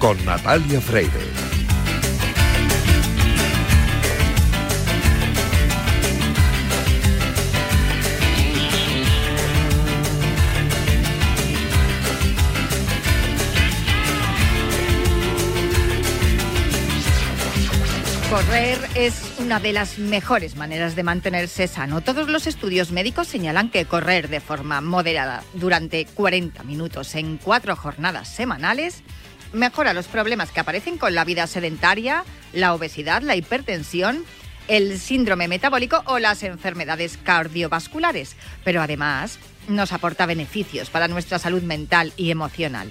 [0.00, 1.53] con Natalia Freire.
[18.34, 22.00] Correr es una de las mejores maneras de mantenerse sano.
[22.00, 27.76] Todos los estudios médicos señalan que correr de forma moderada durante 40 minutos en cuatro
[27.76, 29.04] jornadas semanales
[29.52, 34.24] mejora los problemas que aparecen con la vida sedentaria, la obesidad, la hipertensión,
[34.66, 38.34] el síndrome metabólico o las enfermedades cardiovasculares.
[38.64, 39.38] Pero además
[39.68, 42.90] nos aporta beneficios para nuestra salud mental y emocional.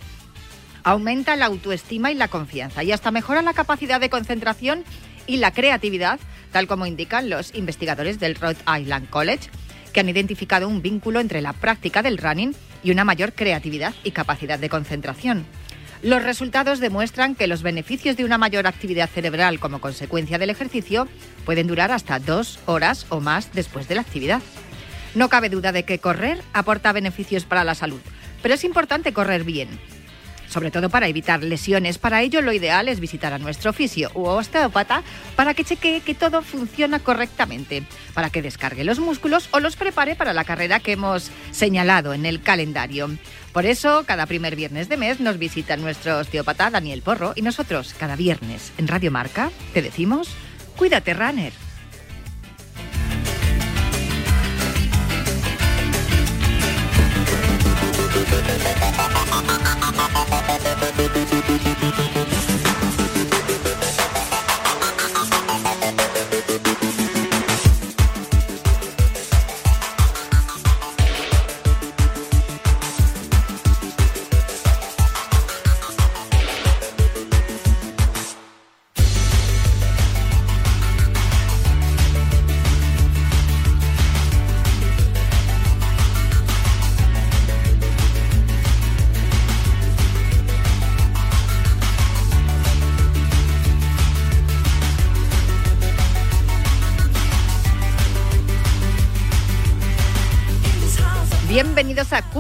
[0.86, 4.86] Aumenta la autoestima y la confianza y hasta mejora la capacidad de concentración
[5.28, 6.20] y la creatividad,
[6.52, 9.50] tal como indican los investigadores del Rhode Island College,
[9.92, 14.12] que han identificado un vínculo entre la práctica del running y una mayor creatividad y
[14.12, 15.46] capacidad de concentración.
[16.02, 21.08] Los resultados demuestran que los beneficios de una mayor actividad cerebral como consecuencia del ejercicio
[21.46, 24.42] pueden durar hasta dos horas o más después de la actividad.
[25.16, 28.02] No cabe duda de que correr aporta beneficios para la salud,
[28.42, 29.70] pero es importante correr bien,
[30.54, 31.98] sobre todo para evitar lesiones.
[31.98, 35.04] Para ello lo ideal es visitar a nuestro fisio u osteópata
[35.36, 40.16] para que chequee que todo funciona correctamente, para que descargue los músculos o los prepare
[40.16, 43.10] para la carrera que hemos señalado en el calendario.
[43.52, 47.96] Por eso, cada primer viernes de mes nos visita nuestro osteópata Daniel Porro y nosotros,
[47.98, 50.30] cada viernes en Radio Marca, te decimos,
[50.78, 51.63] cuídate, runner.
[58.24, 58.66] Bienvenidos
[61.32, 61.33] a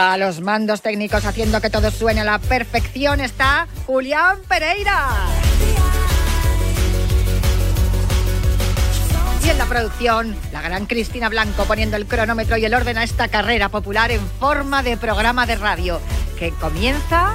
[0.00, 5.08] A los mandos técnicos haciendo que todo suene a la perfección está Julián Pereira.
[9.44, 13.02] Y en la producción, la gran Cristina Blanco poniendo el cronómetro y el orden a
[13.02, 16.00] esta carrera popular en forma de programa de radio
[16.38, 17.32] que comienza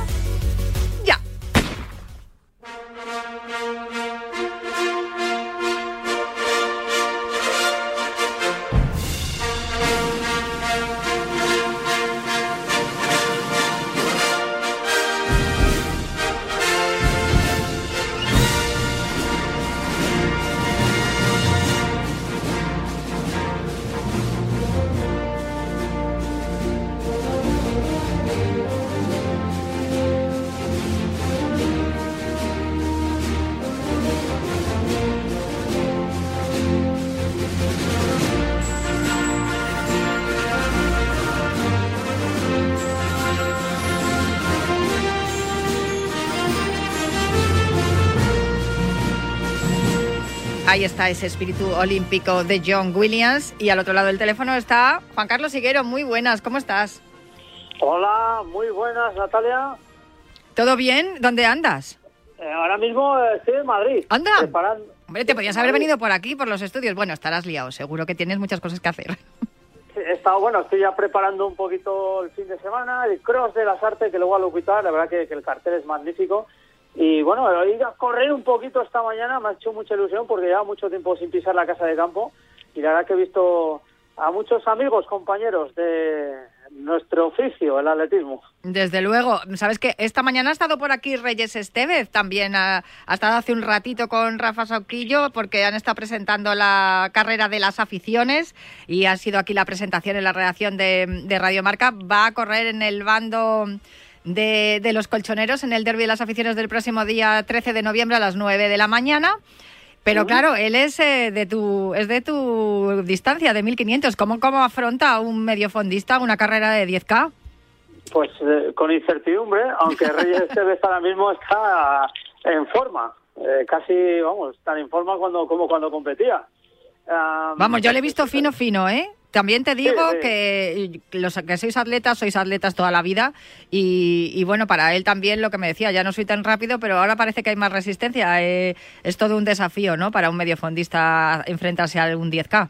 [50.73, 53.53] Ahí está ese espíritu olímpico de John Williams.
[53.59, 55.84] Y al otro lado del teléfono está Juan Carlos Higuero.
[55.84, 56.99] Muy buenas, ¿cómo estás?
[57.79, 59.75] Hola, muy buenas, Natalia.
[60.55, 61.17] ¿Todo bien?
[61.20, 61.99] ¿Dónde andas?
[62.40, 64.05] Eh, ahora mismo estoy en Madrid.
[64.09, 64.31] ¿Anda?
[65.08, 66.96] Hombre, te podías haber venido por aquí, por los estudios.
[66.96, 69.16] Bueno, estarás liado, seguro que tienes muchas cosas que hacer.
[69.96, 73.64] he estado, bueno, estoy ya preparando un poquito el fin de semana, el cross de
[73.64, 76.47] las artes que luego a lo quitar, la verdad que el cartel es magnífico.
[76.95, 80.47] Y bueno, ido a correr un poquito esta mañana, me ha hecho mucha ilusión porque
[80.47, 82.31] lleva mucho tiempo sin pisar la casa de campo
[82.75, 83.81] y la verdad que he visto
[84.17, 86.35] a muchos amigos, compañeros de,
[86.72, 88.41] nuestro oficio, el atletismo.
[88.63, 89.40] Desde luego.
[89.55, 93.61] Sabes que esta mañana ha estado por aquí Reyes Estevez, también ha, estado hace un
[93.61, 98.55] ratito con Rafa Sauquillo porque han estado presentando la carrera de las aficiones
[98.87, 101.91] y ha sido aquí la presentación en la redacción de, de Radio Marca.
[101.91, 103.66] Va a correr en el bando
[104.23, 107.81] de, de los colchoneros en el Derby de las Aficiones del próximo día 13 de
[107.81, 109.37] noviembre a las 9 de la mañana.
[110.03, 114.16] Pero claro, él es eh, de tu es de tu distancia, de 1500.
[114.17, 117.31] ¿Cómo, cómo afronta un mediofondista una carrera de 10K?
[118.11, 122.08] Pues eh, con incertidumbre, aunque Reyes Esteves ahora mismo está
[122.43, 123.14] en forma.
[123.37, 126.43] Eh, casi, vamos, tan en forma cuando, como cuando competía.
[127.08, 129.09] vamos, yo le he visto fino, fino, ¿eh?
[129.34, 133.34] También te digo que los que sois atletas, sois atletas toda la vida
[133.72, 137.00] y, bueno, para él también lo que me decía, ya no soy tan rápido, pero
[137.00, 138.44] ahora parece que hay más resistencia.
[138.44, 140.12] Eh, es todo un desafío, ¿no?
[140.12, 142.70] Para un mediofondista enfrentarse a un 10K.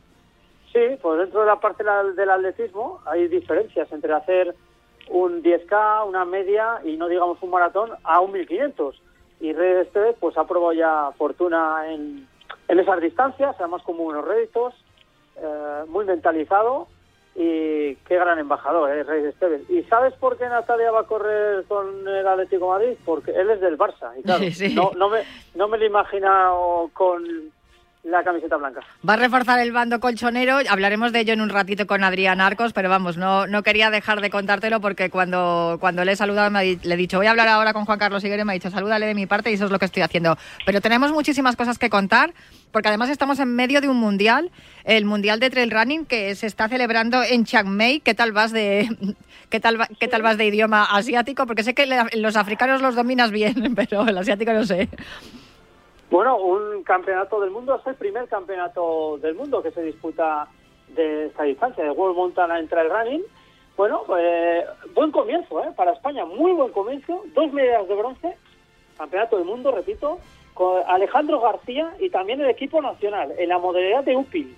[0.72, 1.84] Sí, pues dentro de la parte
[2.16, 4.56] del atletismo hay diferencias entre hacer
[5.10, 9.02] un 10K, una media y no digamos un maratón a un 1500.
[9.42, 12.26] Y Red este pues ha probado ya fortuna en,
[12.70, 14.74] en esas distancias, además como unos réditos
[15.36, 16.88] eh, muy mentalizado
[17.36, 19.04] y qué gran embajador, ¿eh?
[19.04, 19.70] Reyes Esteves.
[19.70, 22.96] ¿Y sabes por qué Natalia va a correr con el Atlético Madrid?
[23.04, 24.12] Porque él es del Barça.
[24.18, 24.44] Y claro,
[24.74, 25.24] no, no, me,
[25.56, 27.24] no me lo he imaginado con
[28.04, 28.82] la camiseta blanca.
[29.08, 30.58] Va a reforzar el bando colchonero.
[30.70, 34.20] Hablaremos de ello en un ratito con Adrián Arcos, pero vamos, no, no quería dejar
[34.20, 37.48] de contártelo porque cuando, cuando le he saludado me le he dicho, voy a hablar
[37.48, 39.72] ahora con Juan Carlos Higuero me ha dicho, salúdale de mi parte y eso es
[39.72, 40.38] lo que estoy haciendo.
[40.66, 42.34] Pero tenemos muchísimas cosas que contar
[42.72, 44.52] porque además estamos en medio de un mundial,
[44.84, 48.02] el Mundial de Trail Running que se está celebrando en Chiang Mai.
[48.02, 48.90] ¿Qué tal vas de,
[49.50, 51.46] qué tal, qué tal vas de idioma asiático?
[51.46, 54.90] Porque sé que los africanos los dominas bien, pero el asiático no sé.
[56.14, 60.48] Bueno, un campeonato del mundo es el primer campeonato del mundo que se disputa
[60.90, 63.24] de esta distancia, de World Mountain Trail Running.
[63.76, 64.64] Bueno, pues
[64.94, 65.72] buen comienzo ¿eh?
[65.76, 68.38] para España, muy buen comienzo, dos medallas de bronce,
[68.96, 70.20] campeonato del mundo, repito,
[70.54, 74.56] con Alejandro García y también el equipo nacional en la modalidad de UPIL.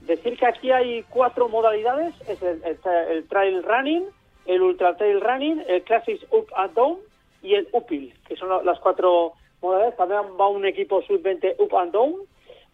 [0.00, 4.06] Decir que aquí hay cuatro modalidades, es el, Trail Running,
[4.46, 6.98] el Ultra Trail Running, el Classic Up and Down
[7.44, 9.34] y el UPIL, que son las cuatro
[9.96, 12.14] también va un equipo sub-20 up and down.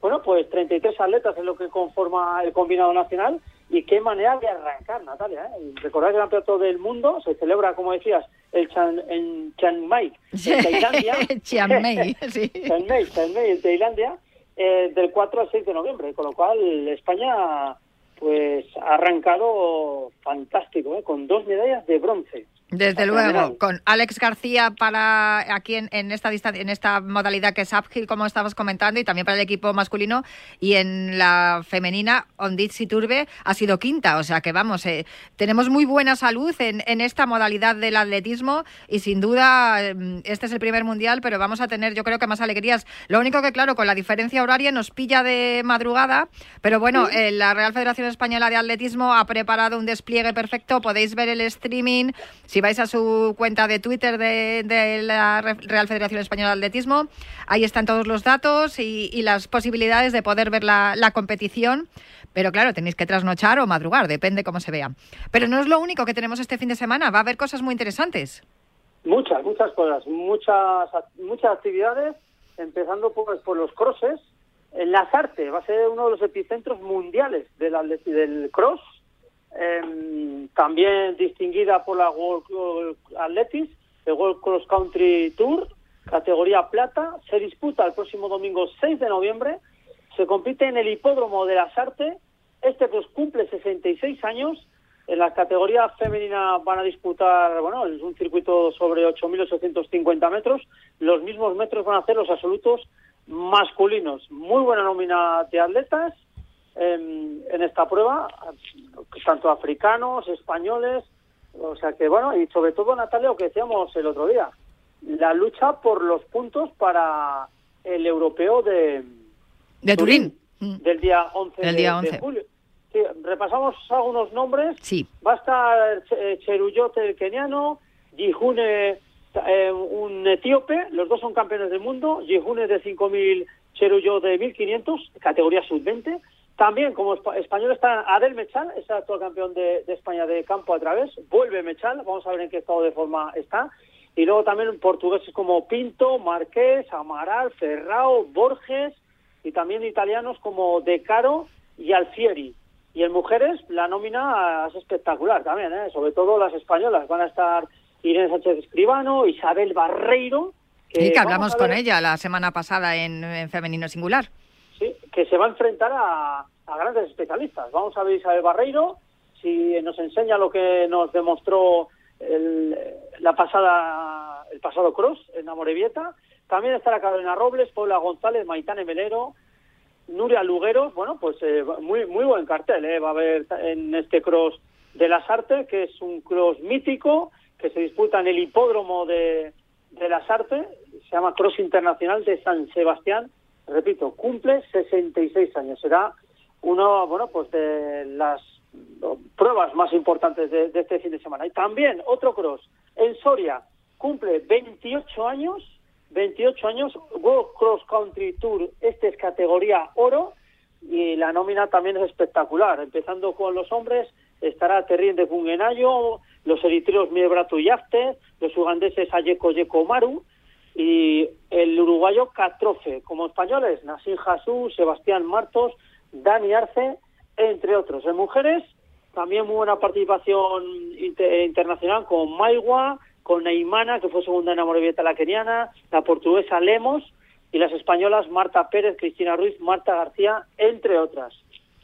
[0.01, 3.41] Bueno, pues 33 atletas es lo que conforma el combinado nacional.
[3.71, 5.45] Y qué manera de arrancar, Natalia.
[5.45, 5.73] ¿eh?
[5.77, 8.69] Recordad que el campeonato del mundo se celebra, como decías, el
[9.09, 11.15] en Chiang Mai, en Tailandia.
[11.43, 12.51] Chiang Mai, sí.
[12.51, 14.19] Chiang Mai, Chiang Mai, en Tailandia,
[14.57, 16.13] eh, del 4 al 6 de noviembre.
[16.13, 17.77] Con lo cual, España
[18.23, 21.03] pues ha arrancado fantástico, ¿eh?
[21.03, 22.47] con dos medallas de bronce.
[22.73, 28.07] Desde luego, con Alex García para aquí en, esta en esta modalidad que es uphill,
[28.07, 30.23] como estabas comentando, y también para el equipo masculino,
[30.59, 35.05] y en la femenina, Ondit Siturbe ha sido quinta, o sea que vamos, eh,
[35.37, 40.47] tenemos muy buena salud en, en, esta modalidad del atletismo y sin duda em, este
[40.47, 42.87] es el primer mundial, pero vamos a tener yo creo que más alegrías.
[43.09, 46.31] Lo único que claro, con la diferencia horaria nos pilla de madrugada,
[46.63, 51.15] pero bueno, eh, la Real Federación Española de Atletismo ha preparado un despliegue perfecto, podéis
[51.15, 52.13] ver el streaming.
[52.47, 57.09] Si vais a su cuenta de Twitter de, la Real Federación Española de Atletismo,
[57.47, 61.89] ahí están todos los datos y, las posibilidades de poder ver la, competición.
[62.33, 64.93] Pero claro, tenéis que trasnochar o madrugar, depende cómo se vea.
[65.31, 67.61] Pero no es lo único que tenemos este fin de semana, va a haber cosas
[67.61, 68.43] muy interesantes.
[69.05, 70.89] Muchas, muchas cosas, muchas,
[71.19, 72.17] muchas actividades,
[72.57, 74.19] empezando por, por los crosses.
[74.73, 77.75] En Lazarte va a ser uno de los epicentros mundiales del,
[78.07, 78.81] del cross
[79.55, 83.71] Em, también distinguida por la World Athletics,
[84.07, 85.69] el World Cross Country Tour,
[86.05, 89.59] categoría plata, se disputa el próximo domingo 6 de noviembre,
[90.17, 92.17] se compite en el hipódromo de las artes,
[92.63, 94.67] este pues cumple 66 años,
[95.07, 100.63] en la categoría femenina van a disputar, bueno, es un circuito sobre 8.850 metros,
[100.99, 102.89] los mismos metros van a hacer los absolutos
[103.27, 106.15] masculinos, muy buena nómina de atletas,
[106.77, 108.29] en, esta prueba,
[109.25, 111.05] tanto africanos, españoles,
[111.61, 114.51] o sea que bueno, y sobre todo Natalia, lo que decíamos el otro día,
[115.03, 117.49] la lucha por los puntos para
[117.85, 119.05] el europeo de,
[119.83, 120.77] de Turín, mm.
[120.77, 122.43] del día 11, de, julio.
[123.23, 124.77] repasamos algunos nombres.
[124.81, 125.07] Sí.
[125.27, 127.81] Va a estar eh, Cheruyote el keniano,
[128.17, 128.99] Jihune
[129.35, 135.11] eh, un etíope, los dos son campeones del mundo, Jihune de 5.000, Cheruyot de 1.500,
[135.21, 136.21] categoría sub-20,
[136.57, 140.81] también, como español, está Adel Mechal, es el actual campeón de, España de campo a
[140.81, 141.11] través.
[141.29, 143.71] Vuelve Mechal, vamos a ver en qué estado de forma está.
[144.15, 148.95] Y luego también portugueses como Pinto, Marqués, Amaral, Ferrao, Borges
[149.43, 152.55] y también italianos como De Caro y Alfieri.
[152.95, 155.91] Y en mujeres la nómina es espectacular también, ¿eh?
[155.93, 157.09] sobre todo las españolas.
[157.09, 157.65] Van a estar
[158.03, 160.53] Irene Sánchez Escribano, Isabel Barreiro.
[160.91, 164.27] Que y que hablamos con ella la semana pasada en, Femenino Singular.
[165.13, 167.71] Que se va a enfrentar a, grandes especialistas.
[167.71, 168.97] Vamos a ver Isabel Barreiro,
[169.41, 171.89] si nos enseña lo que nos demostró
[172.19, 172.77] el,
[173.21, 176.15] la pasada, el pasado cross en Amorebieta.
[176.49, 179.35] También estará Carolina Robles, Paula González, Maitane Melero,
[180.09, 184.21] Nuria Lugueros, bueno, pues eh, muy muy buen cartel, eh, va a haber en este
[184.21, 184.61] cross
[184.95, 189.53] de las artes, que es un cross mítico que se disputa en el hipódromo de,
[189.93, 193.31] de las artes, se llama Cross Internacional de San Sebastián,
[193.73, 196.13] repito, cumple 66 años, será
[196.63, 198.41] uno, bueno, pues de las
[199.37, 201.47] pruebas más importantes de, de este fin de semana.
[201.47, 203.63] Y también otro cross en Soria,
[203.99, 205.63] cumple 28 años
[206.13, 210.33] 28 años, World Cross Country Tour, este es categoría oro
[210.83, 212.81] y la nómina también es espectacular.
[212.81, 214.09] Empezando con los hombres,
[214.41, 220.25] estará Terrien de Fungenayo, los eritreos Miebrato Yafte, los ugandeses Ayeko Yeko Maru
[220.75, 223.03] y el uruguayo Catrofe.
[223.03, 225.73] Como españoles, Nassim Jasú, Sebastián Martos,
[226.13, 226.99] Dani Arce,
[227.37, 228.05] entre otros.
[228.07, 228.65] En mujeres,
[229.15, 230.65] también muy buena participación
[230.99, 237.03] internacional con Maigua, con Neymana, que fue segunda en Amorebieta la keniana, la portuguesa Lemos
[237.53, 241.35] y las españolas Marta Pérez, Cristina Ruiz, Marta García, entre otras.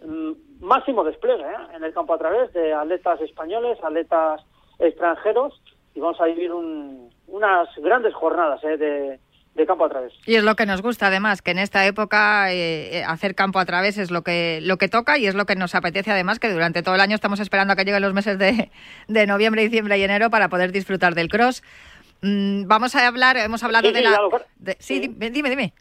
[0.04, 1.76] Mm, máximo despliegue ¿eh?
[1.76, 4.42] en el campo a través de atletas españoles, atletas
[4.78, 5.60] extranjeros
[5.98, 8.76] y vamos a vivir unas grandes jornadas ¿eh?
[8.76, 9.18] de,
[9.54, 10.12] de campo a través.
[10.26, 13.64] Y es lo que nos gusta además, que en esta época eh, hacer campo a
[13.64, 16.52] través es lo que, lo que toca y es lo que nos apetece además, que
[16.52, 18.70] durante todo el año estamos esperando a que lleguen los meses de,
[19.08, 21.64] de noviembre, diciembre y enero para poder disfrutar del cross.
[22.22, 24.20] Mm, vamos a hablar, hemos hablado de la...
[24.78, 25.72] sí, dime, dime.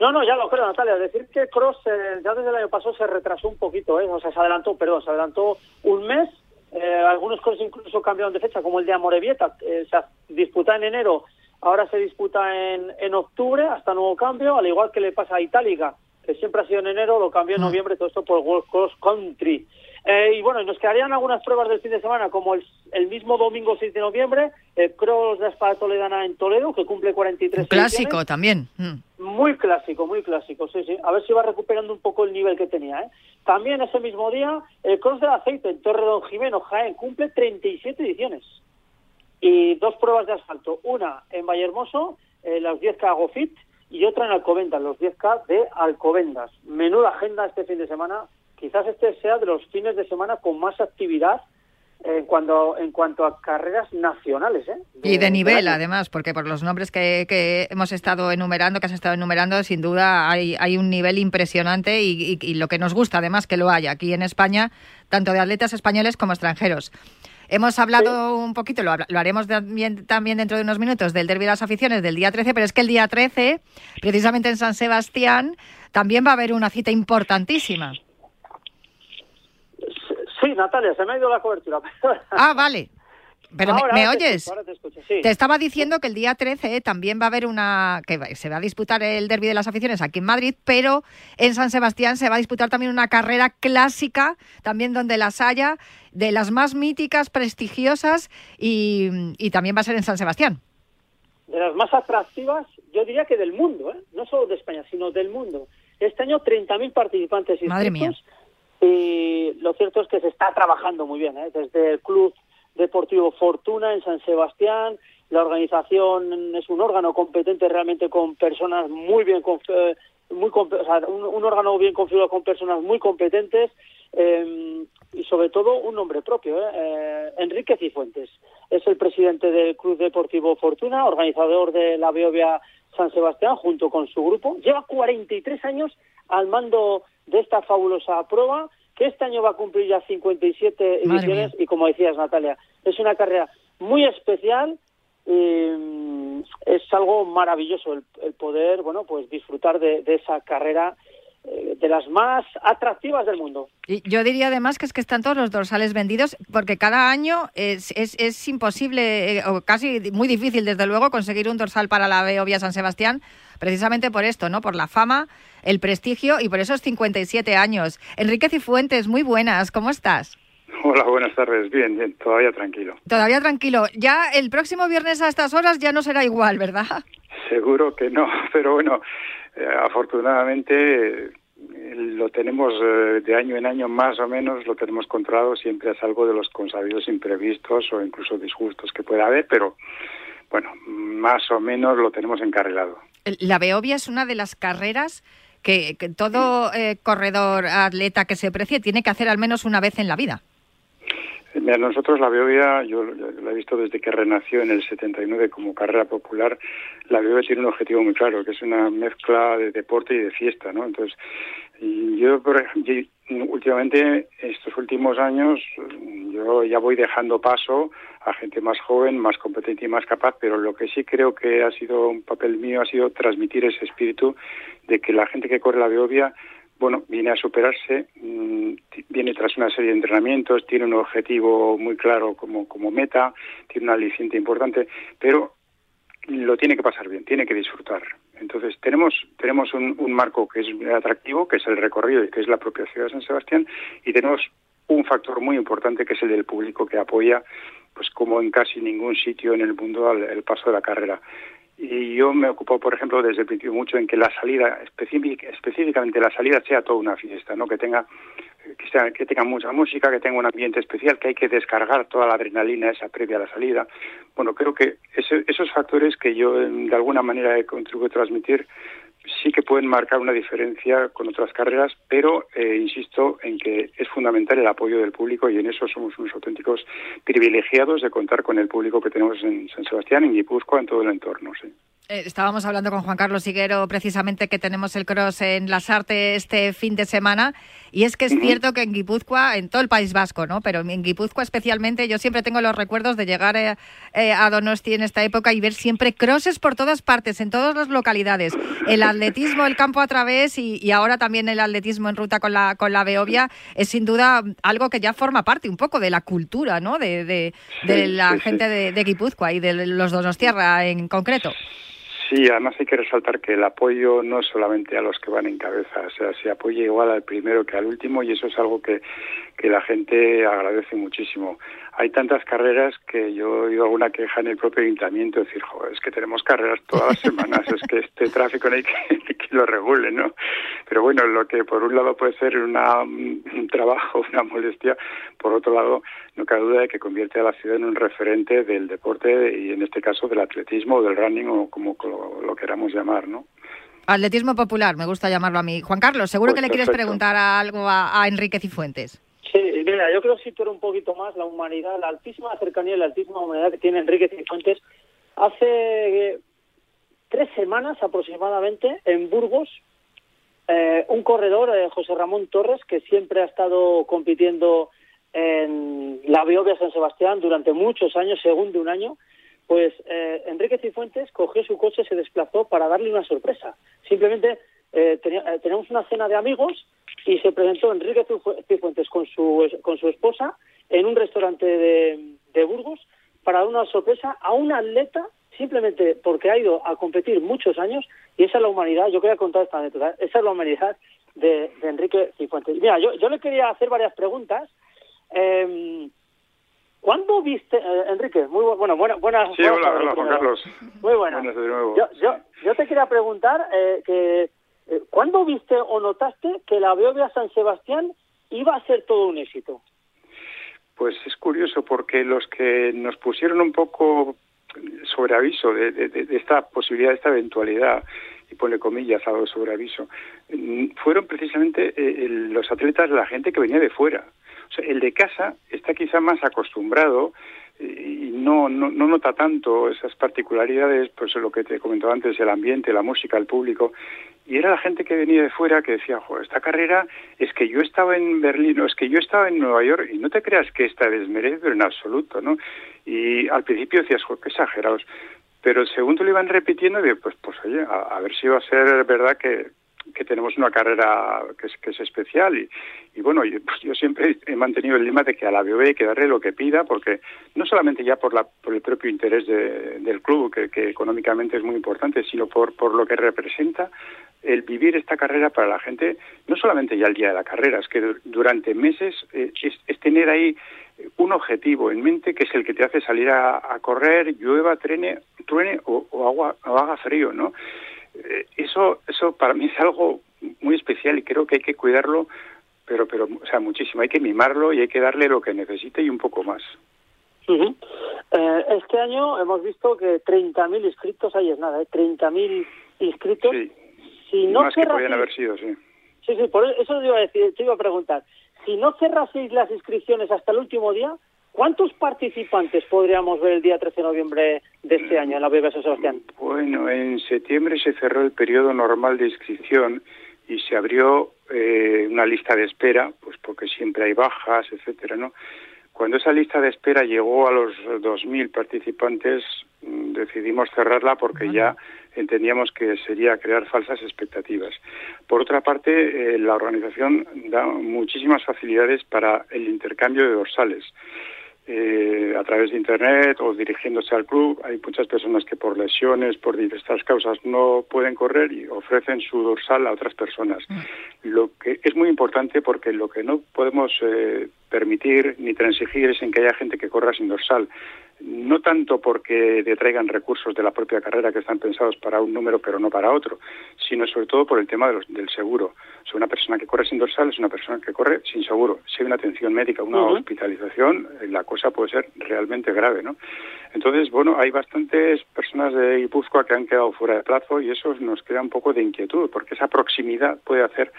[0.00, 0.96] No, no, ya lo creo, Natalia.
[0.96, 4.08] Decir que Cross eh, ya desde el año pasado se retrasó un poquito, ¿eh?
[4.08, 6.30] o sea, se adelantó, perdón, se adelantó un mes.
[6.72, 9.56] Eh, algunos Cross incluso cambiaron de fecha, como el de Amorebieta.
[9.60, 11.24] Eh, se disputa en enero
[11.62, 15.40] Ahora se disputa en, en octubre hasta nuevo cambio, al igual que le pasa a
[15.42, 17.64] Itálica, que siempre ha sido en enero, lo cambió en mm.
[17.66, 19.66] noviembre, todo esto por World Cross Country.
[20.04, 23.36] Eh, y bueno, nos quedarían algunas pruebas del fin de semana, como el, el mismo
[23.36, 28.24] domingo 6 de noviembre, el Cross de Espada Toledana en Toledo, que cumple 43 Clásico
[28.24, 28.68] también.
[28.78, 29.22] Mm.
[29.22, 30.96] Muy clásico, muy clásico, sí, sí.
[31.04, 33.00] A ver si va recuperando un poco el nivel que tenía.
[33.02, 33.10] ¿eh?
[33.44, 38.02] También ese mismo día, el Cross del Aceite en Torre Don Jimeno, Jaén, cumple 37
[38.02, 38.42] ediciones
[39.40, 43.56] y dos pruebas de asfalto, una en Vallehermoso, eh, los 10K GoFit,
[43.90, 46.50] y otra en Alcobendas, los 10K de Alcobendas.
[46.64, 48.26] Menuda agenda este fin de semana.
[48.60, 51.40] Quizás este sea de los fines de semana con más actividad
[52.04, 54.66] en cuanto, en cuanto a carreras nacionales.
[54.68, 54.78] ¿eh?
[55.02, 58.92] y de nivel, además, porque por los nombres que, que, hemos estado enumerando, que has
[58.92, 63.18] estado enumerando, sin duda hay, hay un nivel impresionante y, y, lo que nos gusta,
[63.18, 64.72] además, que lo haya aquí en España,
[65.08, 66.90] tanto de atletas españoles como extranjeros.
[67.48, 71.50] Hemos hablado un poquito, lo, haremos también, también, dentro de unos minutos, del Derby de
[71.50, 73.60] las Aficiones del día 13, pero es que el día 13,
[74.00, 75.56] precisamente en San Sebastián,
[75.90, 77.92] también va a haber una cita importantísima.
[80.60, 81.80] Natalia, se me ha ido la cobertura.
[82.30, 82.90] Ah, vale.
[83.56, 84.48] Pero me, oyes?
[85.08, 88.58] te, estaba diciendo que el día 13 también va a haber una que se va
[88.58, 91.02] a disputar el Derby de las Aficiones aquí en Madrid, pero
[91.36, 95.78] en San Sebastián se va a disputar también una carrera clásica, también donde las haya,
[96.12, 100.60] de las más míticas, prestigiosas y, también va a ser en San Sebastián.
[101.48, 104.00] De las más atractivas, yo diría que del mundo, ¿eh?
[104.12, 105.66] no solo de España, sino del mundo.
[105.98, 108.12] Este año 30.000 participantes Madre mía.
[108.80, 111.50] Y lo cierto es que se está trabajando muy bien, ¿eh?
[111.52, 112.34] desde el club
[112.74, 114.98] Deportivo Fortuna en San Sebastián.
[115.28, 119.96] La organización es un órgano competente realmente con personas muy bien, eh,
[120.30, 123.70] muy un, órgano bien configurado con personas muy competentes
[124.12, 127.32] eh, y sobre todo un nombre propio, ¿eh?
[127.38, 128.30] Enrique Cifuentes.
[128.70, 132.60] Es el presidente del Club Deportivo Fortuna, organizador de la Beovia
[132.96, 134.56] San Sebastián junto con su grupo.
[134.58, 135.92] Lleva 43 años
[136.30, 141.52] al mando de esta fabulosa prueba que este año va a cumplir ya 57 ediciones
[141.58, 144.78] y como decías Natalia, es una carrera muy especial
[145.26, 150.96] y es algo maravilloso el, poder, bueno, pues disfrutar de, esa carrera
[151.44, 153.68] de las más atractivas del mundo.
[153.86, 157.48] Y yo diría además que es que están todos los dorsales vendidos porque cada año
[157.54, 162.08] es, es, es imposible eh, o casi muy difícil desde luego conseguir un dorsal para
[162.08, 163.22] la Beovia San Sebastián
[163.58, 164.60] precisamente por esto, ¿no?
[164.60, 165.26] Por la fama,
[165.62, 167.98] el prestigio y por esos 57 años.
[168.16, 170.38] Enrique Cifuentes, muy buenas, ¿cómo estás?
[170.82, 171.70] Hola, buenas tardes.
[171.70, 172.96] Bien, bien, todavía tranquilo.
[173.08, 173.84] Todavía tranquilo.
[173.94, 177.04] Ya el próximo viernes a estas horas ya no será igual, ¿verdad?
[177.48, 179.00] Seguro que no, pero bueno,
[179.56, 181.32] eh, afortunadamente
[181.94, 186.02] lo tenemos eh, de año en año más o menos, lo tenemos controlado, siempre es
[186.02, 189.76] algo de los consabidos imprevistos o incluso disgustos que pueda haber, pero
[190.50, 192.98] bueno, más o menos lo tenemos encarrilado.
[193.38, 195.22] La Beovia es una de las carreras
[195.62, 199.98] que, todo eh, corredor atleta que se precie tiene que hacer al menos una vez
[199.98, 200.42] en la vida.
[201.54, 205.74] Mira, nosotros la Beovia, yo la he visto desde que renació en el 79 como
[205.74, 206.56] carrera popular,
[207.08, 210.30] la Beovia tiene un objetivo muy claro, que es una mezcla de deporte y de
[210.30, 210.84] fiesta, ¿no?
[210.84, 211.18] Entonces,
[211.80, 212.40] yo,
[213.48, 215.60] últimamente, estos últimos años,
[216.30, 217.90] yo ya voy dejando paso
[218.20, 221.64] a gente más joven, más competente y más capaz, pero lo que sí creo que
[221.64, 224.36] ha sido un papel mío ha sido transmitir ese espíritu
[224.86, 226.32] de que la gente que corre la Beovia
[226.80, 228.72] bueno, viene a superarse, mm,
[229.10, 233.34] viene tras una serie de entrenamientos, tiene un objetivo muy claro como, como meta,
[233.68, 235.52] tiene una aliciente importante, pero
[236.26, 238.02] lo tiene que pasar bien, tiene que disfrutar.
[238.40, 242.40] Entonces tenemos tenemos un, un marco que es atractivo, que es el recorrido y que
[242.40, 243.66] es la propia ciudad de San Sebastián,
[244.06, 244.40] y tenemos
[244.86, 247.42] un factor muy importante que es el del público que apoya,
[247.92, 251.20] pues como en casi ningún sitio en el mundo, el paso de la carrera.
[251.82, 256.20] Y yo me ocupo, por ejemplo, desde el principio mucho en que la salida, específicamente
[256.20, 257.66] la salida, sea toda una fiesta, ¿no?
[257.66, 258.04] Que tenga,
[258.76, 262.04] que, sea, que tenga mucha música, que tenga un ambiente especial, que hay que descargar
[262.04, 263.88] toda la adrenalina esa previa a la salida.
[264.36, 268.66] Bueno, creo que esos factores que yo de alguna manera he contribuido a transmitir
[269.42, 274.08] sí que pueden marcar una diferencia con otras carreras, pero eh, insisto en que es
[274.08, 276.84] fundamental el apoyo del público y en eso somos unos auténticos
[277.24, 281.02] privilegiados de contar con el público que tenemos en San Sebastián, en Guipúzcoa, en todo
[281.02, 281.52] el entorno.
[281.60, 281.72] Sí.
[282.10, 286.38] Eh, estábamos hablando con Juan Carlos Higuero precisamente que tenemos el cross en Las Artes
[286.38, 287.54] este fin de semana
[287.92, 290.60] y es que es cierto que en Guipúzcoa, en todo el País Vasco, ¿no?
[290.60, 293.76] Pero en Guipúzcoa especialmente yo siempre tengo los recuerdos de llegar eh,
[294.12, 297.76] eh, a Donosti en esta época y ver siempre crosses por todas partes, en todas
[297.76, 298.54] las localidades.
[298.88, 302.74] El atletismo, el campo a través y, ahora también el atletismo en ruta con la,
[302.74, 306.22] con la Beovia es sin duda algo que ya forma parte un poco de la
[306.22, 306.98] cultura, ¿no?
[306.98, 311.52] De, de, la gente de, de Guipúzcoa y de los Donostierra en concreto.
[312.30, 315.46] Sí, además hay que resaltar que el apoyo no es solamente a los que van
[315.46, 318.56] en cabeza, o sea, se apoya igual al primero que al último y eso es
[318.56, 319.02] algo que,
[319.58, 321.58] que la gente agradece muchísimo
[322.00, 325.92] hay tantas carreras que yo he oído alguna queja en el propio ayuntamiento, decir, joder,
[325.92, 329.48] es que tenemos carreras todas las semanas, es que este tráfico no hay que, que,
[329.50, 330.32] lo regule, ¿no?
[330.88, 334.96] Pero bueno, lo que por un lado puede ser una, un trabajo, una molestia,
[335.36, 336.02] por otro lado,
[336.36, 339.72] no cabe duda de que convierte a la ciudad en un referente del deporte y
[339.72, 341.98] en este caso del atletismo o del running o como
[342.42, 343.44] lo, queramos llamar, ¿no?
[344.06, 345.82] Atletismo popular, me gusta llamarlo a mí.
[345.82, 349.20] Juan Carlos, seguro pues que le quieres preguntar algo a, a Enrique Cifuentes.
[349.52, 352.98] Sí, mira, yo creo que situar un poquito más la humanidad, la altísima cercanía y
[352.98, 354.78] la altísima humanidad que tiene Enrique Cifuentes.
[355.36, 356.38] Hace
[357.28, 359.68] tres semanas aproximadamente en Burgos,
[360.68, 364.90] eh, un corredor, eh, José Ramón Torres, que siempre ha estado compitiendo
[365.32, 369.16] en la Biobia San Sebastián durante muchos años, según de un año,
[369.66, 373.76] pues eh, Enrique Cifuentes cogió su coche se desplazó para darle una sorpresa.
[374.08, 374.58] Simplemente
[374.92, 376.86] teníamos una cena de amigos
[377.26, 378.26] y se presentó Enrique
[378.66, 380.56] Cifuentes con su, con su esposa
[380.88, 383.00] en un restaurante de, Burgos
[383.42, 385.26] para dar una sorpresa a un atleta
[385.56, 389.36] simplemente porque ha ido a competir muchos años y esa es la humanidad, yo quería
[389.36, 390.96] contar esta anécdota, esa es la humanidad
[391.34, 392.76] de, Enrique Cifuentes.
[392.80, 394.68] Mira, yo, yo le quería hacer varias preguntas.
[395.32, 396.08] Eh,
[397.00, 398.46] ¿Cuándo viste, eh, Enrique?
[398.46, 399.54] Muy bueno, buena, buenas.
[399.56, 400.62] Sí, hola, Juan Carlos.
[401.00, 401.42] Muy buenas.
[401.44, 404.50] Yo, yo, yo, te quería preguntar eh, que eh,
[405.10, 408.12] ¿Cuándo viste o notaste que la Beovia San Sebastián
[408.50, 409.82] iba a ser todo un éxito?
[410.96, 414.36] Pues es curioso porque los que nos pusieron un poco
[415.04, 418.04] sobre aviso de, esta posibilidad, de esta eventualidad,
[418.50, 420.08] y pone comillas a sobre aviso,
[420.48, 424.24] mm, fueron precisamente eh, los atletas, la gente que venía de fuera.
[424.68, 427.32] O sea, el de casa está quizá más acostumbrado
[427.80, 432.48] y no, no, no, nota tanto esas particularidades, pues lo que te comentaba antes, el
[432.48, 433.92] ambiente, la música, el público,
[434.46, 437.06] y era la gente que venía de fuera que decía, Joder, esta carrera
[437.38, 440.18] es que yo estaba en Berlín o es que yo estaba en Nueva York y
[440.18, 442.56] no te creas que esta desmerece, pero en absoluto, ¿no?
[443.04, 445.06] Y al principio decías, Joder, qué exagerados.
[445.62, 448.62] Pero el segundo lo iban repitiendo y pues, pues oye, a, ver si va a
[448.62, 449.68] ser verdad que,
[450.14, 452.68] que tenemos una carrera que es, que es especial y,
[453.14, 455.88] y bueno, yo, pues yo siempre he mantenido el lema de que a la BOE
[455.88, 457.20] hay que darle lo que pida porque
[457.54, 461.74] no solamente ya por, la, por el propio interés del club, que, económicamente es muy
[461.74, 463.90] importante, sino por, por lo que representa
[464.42, 466.16] el vivir esta carrera para la gente,
[466.48, 470.30] no solamente ya el día de la carrera, es que durante meses eh, es, tener
[470.30, 470.56] ahí
[471.18, 475.18] un objetivo en mente que es el que te hace salir a, correr, llueva, trene,
[475.46, 477.52] truene o, agua, o haga frío, ¿no?
[478.14, 480.20] Eh, eso, eso para mí es algo
[480.60, 482.26] muy especial y creo que hay que cuidarlo,
[482.86, 484.02] pero, pero, o sea, muchísimo.
[484.02, 486.62] Hay que mimarlo y hay que darle lo que necesite y un poco más.
[488.32, 491.86] Eh, este año hemos visto que 30.000 inscritos, ahí es nada, ¿eh?
[491.90, 492.66] 30.000
[493.00, 493.50] inscritos.
[493.50, 493.72] Sí.
[494.30, 495.74] Si no más que podían haber sido, sí.
[496.24, 498.22] Sí, sí, por eso te iba a decir, te iba a preguntar.
[498.64, 501.14] Si no cerraseis las inscripciones hasta el último día,
[501.60, 505.70] ¿cuántos participantes podríamos ver el día 13 de noviembre de este año en la BB
[505.70, 506.22] San Sebastián?
[506.38, 510.02] Bueno, en septiembre se cerró el periodo normal de inscripción
[510.48, 515.34] y se abrió eh, una lista de espera, pues porque siempre hay bajas, etcétera, ¿no?
[515.92, 519.44] Cuando esa lista de espera llegó a los 2.000 participantes,
[519.82, 521.76] mm, decidimos cerrarla porque ya
[522.16, 524.74] entendíamos que sería crear falsas expectativas.
[525.26, 530.84] Por otra parte, eh, la organización da muchísimas facilidades para el intercambio de dorsales.
[531.72, 534.60] Eh, a través de Internet o dirigiéndose al club.
[534.64, 539.40] Hay muchas personas que por lesiones, por diversas causas, no pueden correr y ofrecen su
[539.40, 540.64] dorsal a otras personas.
[540.68, 541.28] Mm.
[541.28, 546.20] Lo que es muy importante porque lo que no podemos eh, permitir ni transigir es
[546.22, 547.68] en que haya gente que corra sin dorsal
[548.20, 552.58] no tanto porque detraigan recursos de la propia carrera que están pensados para un número
[552.58, 553.38] pero no para otro,
[553.88, 555.74] sino sobre todo por el tema de los, del seguro.
[556.12, 558.80] O una persona que corre sin dorsal es una persona que corre sin seguro.
[558.86, 563.16] Si hay una atención médica, una hospitalización, eh, la cosa puede ser realmente grave, ¿no?
[563.72, 567.94] Entonces, bueno, hay bastantes personas de Guipúzcoa que han quedado fuera de plazo y eso
[568.00, 570.92] nos crea un poco de inquietud, porque esa proximidad puede hacer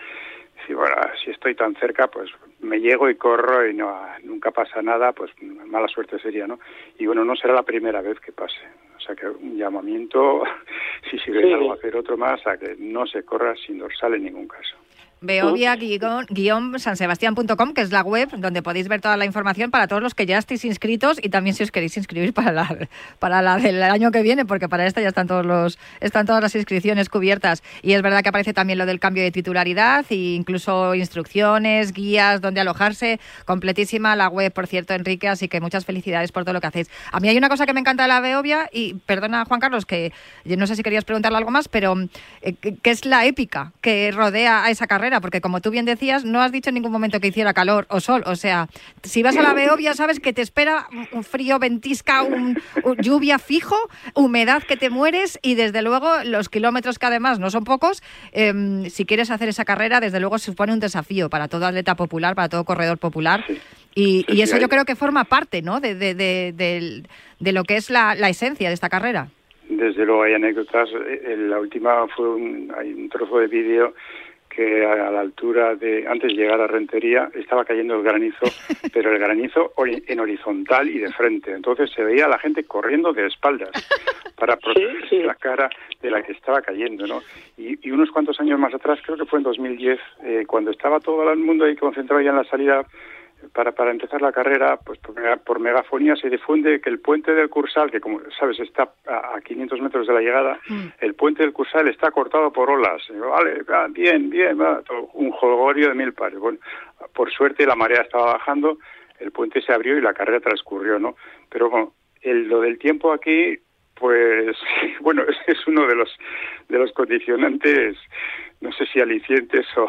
[0.65, 4.81] si, bueno, si estoy tan cerca, pues me llego y corro y no nunca pasa
[4.81, 6.59] nada, pues mala suerte sería, ¿no?
[6.97, 8.61] Y bueno, no será la primera vez que pase.
[8.97, 10.43] O sea que un llamamiento,
[11.09, 14.47] si sirve algo, hacer otro más, a que no se corra sin dorsal en ningún
[14.47, 14.80] caso
[15.21, 20.25] beovia-sansebastián.com, que es la web donde podéis ver toda la información para todos los que
[20.25, 22.87] ya estéis inscritos y también si os queréis inscribir para la,
[23.19, 26.41] para la del año que viene, porque para esta ya están todos los están todas
[26.41, 27.61] las inscripciones cubiertas.
[27.83, 32.41] Y es verdad que aparece también lo del cambio de titularidad e incluso instrucciones, guías,
[32.41, 33.19] donde alojarse.
[33.45, 36.89] Completísima la web, por cierto, Enrique, así que muchas felicidades por todo lo que hacéis.
[37.11, 39.85] A mí hay una cosa que me encanta de la Beovia y perdona, Juan Carlos,
[39.85, 40.11] que
[40.45, 41.93] yo no sé si querías preguntarle algo más, pero
[42.41, 46.23] eh, que es la épica que rodea a esa carrera porque como tú bien decías,
[46.23, 48.23] no has dicho en ningún momento que hiciera calor o sol.
[48.25, 48.67] O sea,
[49.03, 52.57] si vas a la Beovia, sabes que te espera un frío, ventisca, un,
[52.99, 53.75] lluvia fijo,
[54.13, 58.85] humedad que te mueres y desde luego los kilómetros que además no son pocos, em,
[58.85, 62.49] si quieres hacer esa carrera, desde luego supone un desafío para todo atleta popular, para
[62.49, 63.43] todo corredor popular.
[63.93, 65.79] Y, eso yo creo que forma parte ¿no?
[65.79, 69.27] de, de, de, lo que es la, la esencia de esta carrera.
[69.69, 70.89] Desde luego hay anécdotas.
[70.93, 73.93] Eh, la última fue un, hay un trozo de vídeo
[74.53, 78.45] que a la altura de, antes de llegar a Rentería, estaba cayendo el granizo,
[78.93, 81.51] pero el granizo en horizontal y de frente.
[81.51, 83.69] Entonces se veía a la gente corriendo de espaldas
[84.35, 85.69] para proteger la cara
[86.01, 87.21] de la que estaba cayendo, ¿no?
[87.57, 91.29] Y, unos cuantos años más atrás, creo que fue en 2010, eh, cuando estaba todo
[91.31, 92.85] el mundo ahí concentrado ya en la salida
[93.53, 97.91] para, para empezar la carrera, pues por, megafonía se difunde que el puente del Cursal,
[97.91, 100.87] que como sabes está a, 500 metros de la llegada, mm.
[100.99, 103.01] el puente del Cursal está cortado por olas.
[103.11, 104.57] vale, bien, bien,
[105.13, 106.39] un jolgorio de mil pares.
[106.39, 106.59] Bueno,
[107.13, 108.77] por suerte la marea estaba bajando,
[109.19, 111.15] el puente se abrió y la carrera transcurrió, ¿no?
[111.49, 113.57] Pero bueno, el, lo del tiempo aquí
[114.01, 114.57] pues
[114.99, 116.09] bueno, es uno de los
[116.67, 117.97] de los condicionantes,
[118.59, 119.87] no sé si alicientes o,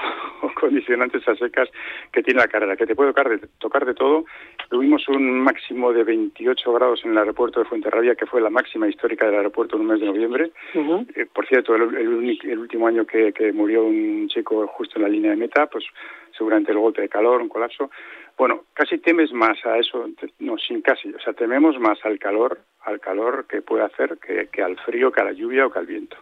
[0.61, 1.68] condicionantes a secas
[2.12, 4.27] que tiene la carrera, que te puede tocar de, tocar de todo.
[4.68, 8.88] Tuvimos un máximo de 28 grados en el aeropuerto de Fuenterrabía, que fue la máxima
[8.88, 10.51] histórica del aeropuerto en un mes de noviembre.
[10.75, 15.09] Eh, por cierto, el, el, último año que, que murió un chico justo en la
[15.09, 15.85] línea de meta, pues
[16.37, 17.90] seguramente el golpe de calor, un colapso.
[18.36, 20.06] Bueno, casi temes más a eso,
[20.38, 24.62] no, sin casi, o sea, tememos más al calor, al calor que puede hacer que,
[24.62, 26.16] al frío, que a la lluvia o que al viento.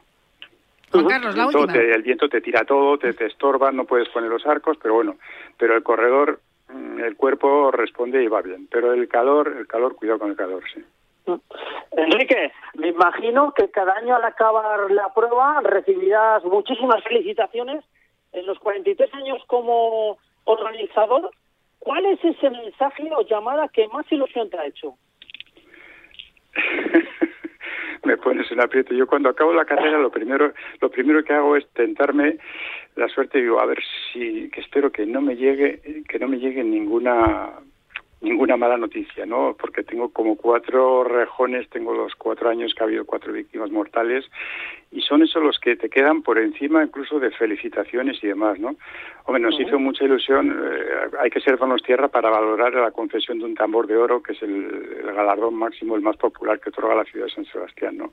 [0.90, 1.72] Juan Carlos, la última.
[1.72, 5.16] el viento te tira todo, te, te estorba, no puedes poner los arcos, pero bueno,
[5.56, 8.66] pero el corredor, mm, el cuerpo responde y va bien.
[8.70, 10.84] Pero el calor, el calor, cuidado con el calor, sí.
[11.92, 17.84] Enrique, me imagino que cada año al acabar la prueba recibirás muchísimas felicitaciones.
[18.32, 21.30] En los 43 años como organizador,
[21.80, 24.96] ¿Cuál es ese mensaje o llamada que más ilusión te ha hecho?
[28.04, 28.94] me pones en aprieto.
[28.94, 32.36] Yo cuando acabo la carrera lo primero lo primero que hago es tentarme
[32.96, 33.78] la suerte y digo a ver
[34.12, 37.50] si que espero que no me llegue que no me llegue ninguna
[38.20, 39.56] ninguna mala noticia, ¿no?
[39.58, 44.26] Porque tengo como cuatro rejones, tengo los cuatro años que ha habido cuatro víctimas mortales
[44.90, 48.76] y son esos los que te quedan por encima incluso de felicitaciones y demás, ¿no?
[49.24, 53.38] Hombre, nos hizo mucha ilusión, eh, hay que ser buenos tierra para valorar la concesión
[53.38, 56.94] de un tambor de oro, que es el, galardón máximo, el más popular que otorga
[56.94, 58.12] la ciudad de San Sebastián, ¿no?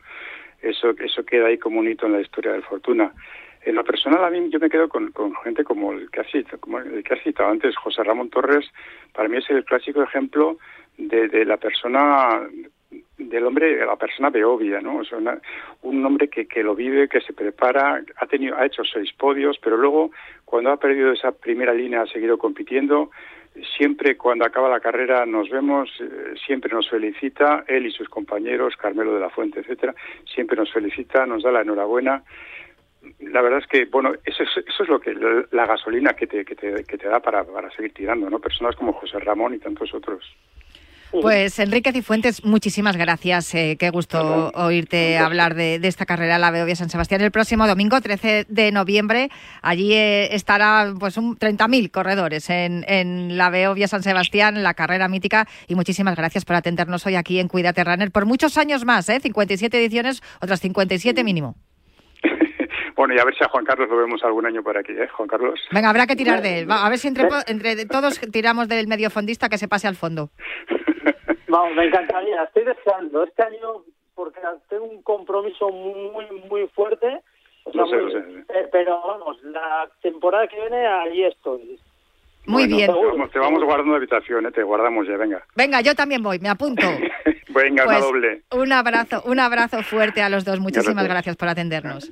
[0.61, 3.11] Eso, eso queda ahí como un hito en la historia del Fortuna.
[3.67, 5.11] En lo personal, a mí yo me quedo con,
[5.43, 8.65] gente como el, que ha como el que has citado antes, José Ramón Torres.
[9.13, 10.57] Para mí es el clásico ejemplo
[10.97, 12.47] de, la persona
[13.17, 14.99] del hombre, la persona beobia, ¿no?
[14.99, 15.17] O sea,
[15.81, 19.57] un hombre que, que lo vive, que se prepara, ha tenido, ha hecho seis podios,
[19.61, 20.11] pero luego
[20.45, 23.11] cuando ha perdido esa primera línea ha seguido compitiendo.
[23.75, 28.77] Siempre cuando acaba la carrera nos vemos, eh, siempre nos felicita, él y sus compañeros,
[28.77, 32.23] Carmelo de la Fuente, etcétera, siempre nos felicita, nos da la enhorabuena
[33.19, 35.13] la verdad es que, bueno, eso es, eso es lo que
[35.51, 38.39] la gasolina que te, que te, que te da para, para seguir tirando, ¿no?
[38.39, 40.23] Personas como José Ramón y tantos otros.
[41.11, 43.53] Pues Enrique Cifuentes, muchísimas gracias.
[43.55, 47.99] Eh, qué gusto oírte hablar de, esta carrera la Beovia San Sebastián el próximo domingo
[48.01, 49.29] 13 de noviembre.
[49.61, 55.07] Allí eh, estará pues un 30.000 corredores en, en la Beovia San Sebastián, la carrera
[55.07, 55.47] mítica.
[55.67, 59.19] Y muchísimas gracias por atendernos hoy aquí en Cuídate Runner por muchos años más, ¿eh?
[59.21, 61.55] 57 ediciones, otras 57 mínimo.
[62.97, 65.07] Bueno, y a ver si a Juan Carlos lo vemos algún año por aquí, ¿eh,
[65.07, 65.59] Juan Carlos?
[65.71, 66.67] Venga, habrá que tirar de él.
[66.71, 70.31] A ver si entre, entre todos tiramos del medio fondista que se pase al fondo.
[71.47, 72.43] Vamos, me encantaría.
[72.43, 73.83] Estoy deseando este año
[74.15, 77.21] porque tengo un compromiso muy, muy fuerte.
[77.71, 78.17] no sé, no sé,
[78.49, 81.79] eh, pero vamos, la temporada que viene allí estoy.
[82.47, 82.89] Muy bien.
[83.31, 84.51] Te vamos, guardando la habitación, ¿eh?
[84.51, 85.43] te guardamos ya, venga.
[85.55, 86.81] Venga, yo también voy, me apunto.
[87.49, 88.41] venga, una pues, doble.
[88.51, 90.59] Un abrazo, un abrazo fuerte a los dos.
[90.59, 92.11] Muchísimas gracias, por atendernos.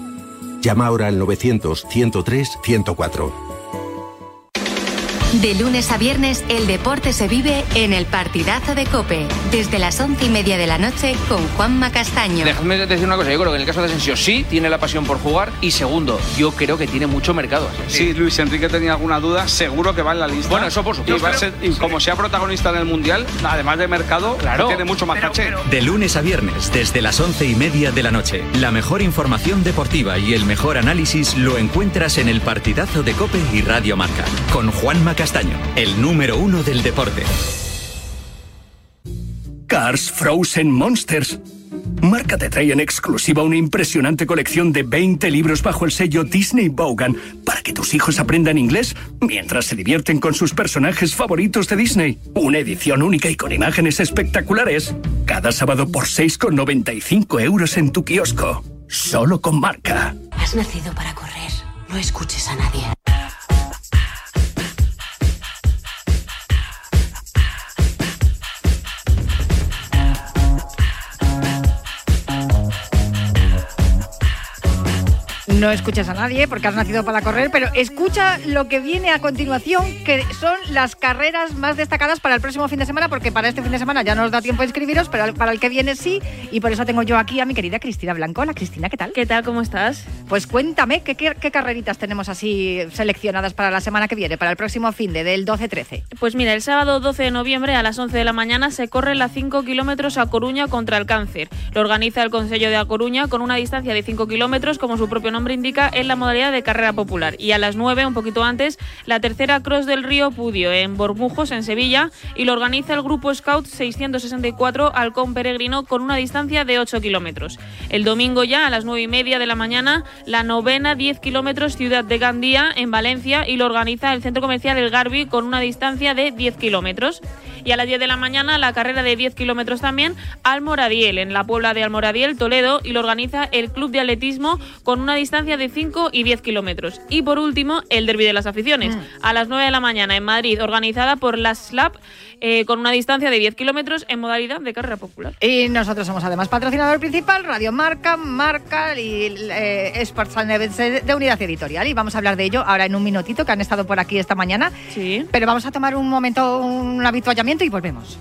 [0.61, 3.50] Llama ahora al 900 103 104.
[5.39, 9.97] De lunes a viernes, el deporte se vive en el partidazo de Cope, desde las
[10.01, 12.43] once y media de la noche con Juanma Castaño.
[12.43, 14.77] Déjame decir una cosa, yo creo que en el caso de Asensio sí tiene la
[14.77, 17.69] pasión por jugar y segundo, yo creo que tiene mucho mercado.
[17.87, 20.49] Sí, Luis Enrique tenía alguna duda, seguro que va en la lista.
[20.49, 21.45] Bueno, eso por supuesto.
[21.61, 25.53] Y, como sea protagonista del Mundial, además de mercado, claro, tiene mucho más caché.
[25.69, 29.63] De lunes a viernes, desde las once y media de la noche, la mejor información
[29.63, 34.25] deportiva y el mejor análisis lo encuentras en el partidazo de Cope y Radio Marca,
[34.51, 35.20] con Juanma Castaño,
[35.75, 37.21] el número uno del deporte.
[39.67, 41.37] Cars Frozen Monsters.
[42.01, 46.69] Marca te trae en exclusiva una impresionante colección de 20 libros bajo el sello Disney
[46.69, 51.75] Bogan para que tus hijos aprendan inglés mientras se divierten con sus personajes favoritos de
[51.75, 52.17] Disney.
[52.33, 54.95] Una edición única y con imágenes espectaculares.
[55.27, 58.63] Cada sábado por 6,95 euros en tu kiosco.
[58.87, 60.15] Solo con marca.
[60.31, 61.51] Has nacido para correr.
[61.89, 63.00] No escuches a nadie.
[75.61, 79.19] No escuchas a nadie porque has nacido para correr, pero escucha lo que viene a
[79.19, 83.47] continuación, que son las carreras más destacadas para el próximo fin de semana, porque para
[83.47, 85.69] este fin de semana ya no os da tiempo de inscribiros, pero para el que
[85.69, 86.19] viene sí,
[86.51, 88.41] y por eso tengo yo aquí a mi querida Cristina Blanco.
[88.41, 89.11] Hola Cristina, ¿qué tal?
[89.13, 89.43] ¿Qué tal?
[89.43, 90.03] ¿Cómo estás?
[90.27, 94.57] Pues cuéntame, ¿qué, qué, carreritas tenemos así seleccionadas para la semana que viene, para el
[94.57, 96.05] próximo fin de del 12-13?
[96.19, 99.13] Pues mira, el sábado 12 de noviembre a las 11 de la mañana se corre
[99.13, 101.49] la 5 kilómetros a Coruña contra el cáncer.
[101.75, 105.07] Lo organiza el Consejo de A Coruña con una distancia de 5 kilómetros, como su
[105.07, 107.35] propio nombre indica, en la modalidad de carrera popular.
[107.39, 111.51] Y a las 9, un poquito antes, la tercera Cross del Río Pudio en Bormujos,
[111.51, 116.79] en Sevilla, y lo organiza el Grupo Scout 664 Halcón Peregrino con una distancia de
[116.79, 117.59] 8 kilómetros.
[117.89, 121.75] El domingo ya, a las 9 y media de la mañana, la novena 10 kilómetros
[121.75, 125.59] Ciudad de Gandía en Valencia y lo organiza el Centro Comercial El Garbi con una
[125.59, 127.21] distancia de 10 kilómetros.
[127.63, 131.33] Y a las 10 de la mañana, la carrera de 10 kilómetros también Almoradiel, en
[131.33, 135.40] la Puebla de Almoradiel, Toledo, y lo organiza el Club de Atletismo con una distancia
[135.45, 137.01] de 5 y 10 kilómetros.
[137.09, 138.99] Y por último, el Derby de las Aficiones, mm.
[139.21, 141.95] a las 9 de la mañana en Madrid, organizada por la SLAP
[142.39, 145.35] eh, con una distancia de 10 kilómetros en modalidad de carrera popular.
[145.41, 151.15] Y nosotros somos además patrocinador principal, Radio Marca, Marca y eh, Sports and Events de
[151.15, 151.87] Unidad Editorial.
[151.87, 154.17] Y vamos a hablar de ello ahora en un minutito, que han estado por aquí
[154.17, 154.71] esta mañana.
[154.89, 155.25] Sí.
[155.31, 158.17] Pero vamos a tomar un momento, un habituallamiento y volvemos.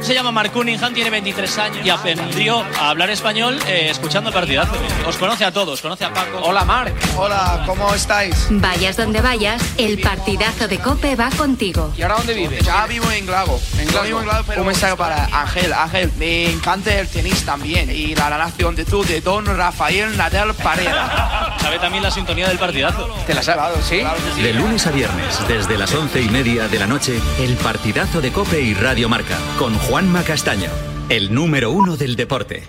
[0.00, 4.34] Se llama Mark Cunningham, tiene 23 años y aprendió a hablar español eh, escuchando el
[4.34, 4.72] partidazo.
[5.06, 6.38] Os conoce a todos, conoce a Paco.
[6.42, 6.94] Hola Marc.
[7.16, 8.48] Hola, ¿cómo estáis?
[8.50, 11.92] Vayas donde vayas, el partidazo de Cope va contigo.
[11.96, 12.64] ¿Y ahora dónde vives?
[12.64, 13.60] Ya vivo en Glago.
[13.78, 15.72] En Glago, vivo en Glago pero un mensaje para Ángel.
[15.72, 20.54] Ángel, me encanta el tenis también y la narración de tú, de Don Rafael Nadal
[20.54, 21.56] Parera.
[21.60, 23.06] ¿Sabe también la sintonía del partidazo?
[23.26, 23.84] ¿Te la sabes?
[23.84, 24.02] ¿Sí?
[24.42, 28.32] De lunes a viernes, desde las once y media de la noche, el partidazo de
[28.32, 30.70] Cope y Radio Marca, con Juanma Castaño,
[31.08, 32.62] el número uno del deporte.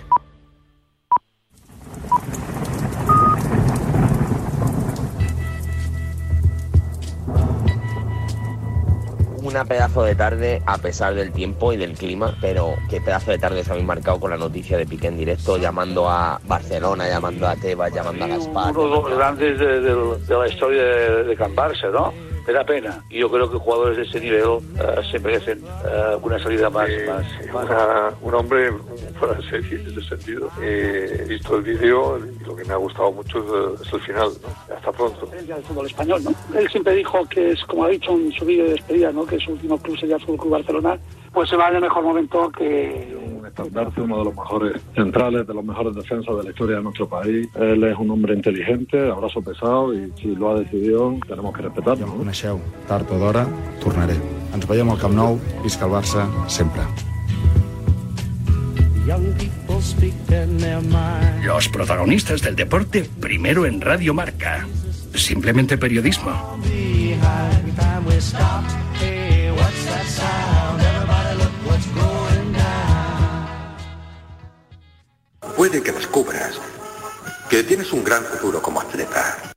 [9.42, 13.38] Una pedazo de tarde a pesar del tiempo y del clima, pero qué pedazo de
[13.38, 17.48] tarde se habéis marcado con la noticia de Piqué en directo, llamando a Barcelona, llamando
[17.48, 18.70] a Tebas, llamando a Gaspar.
[18.76, 22.12] Uno de los grandes de, de- de la historia de, de Can Barça, ¿no?
[22.46, 23.02] Me da pena.
[23.08, 24.42] Y yo creo que jugadores de ese nivel
[24.78, 26.88] eh, se merecen eh, una salida más...
[27.06, 27.24] más,
[27.68, 28.70] más- un hombre
[29.18, 30.48] fuera de serie en ese sentido.
[30.60, 34.00] Eh, he visto el vídeo y lo que me ha gustado mucho es, es el
[34.00, 34.30] final.
[34.42, 34.74] ¿no?
[34.76, 35.26] Hasta pronto.
[35.26, 36.58] del fútbol español, ¿no?
[36.58, 39.24] Él siempre dijo que es, como ha dicho en su vídeo de despedida, ¿no?
[39.26, 40.98] Que su último club sería el Fútbol Club Barcelona,
[41.32, 43.16] pues se va en el mejor momento que
[43.52, 47.08] estandarte, uno de los mejores centrales, de los mejores defensas de la historia de nuestro
[47.08, 47.48] país.
[47.54, 52.06] Él es un hombre inteligente, abrazo pesado y si lo ha decidido tenemos que respetarlo.
[52.06, 52.22] ¿no?
[52.22, 53.46] coneixeu, tard o d'hora,
[53.82, 54.16] tornaré.
[54.56, 56.84] Ens veiem al Camp Nou, visca el Barça, sempre.
[61.44, 64.66] Los protagonistas del deporte primero en Radio Marca.
[65.14, 66.32] Simplemente periodismo.
[75.62, 76.58] Puede que descubras
[77.48, 79.51] que tienes un gran futuro como atleta.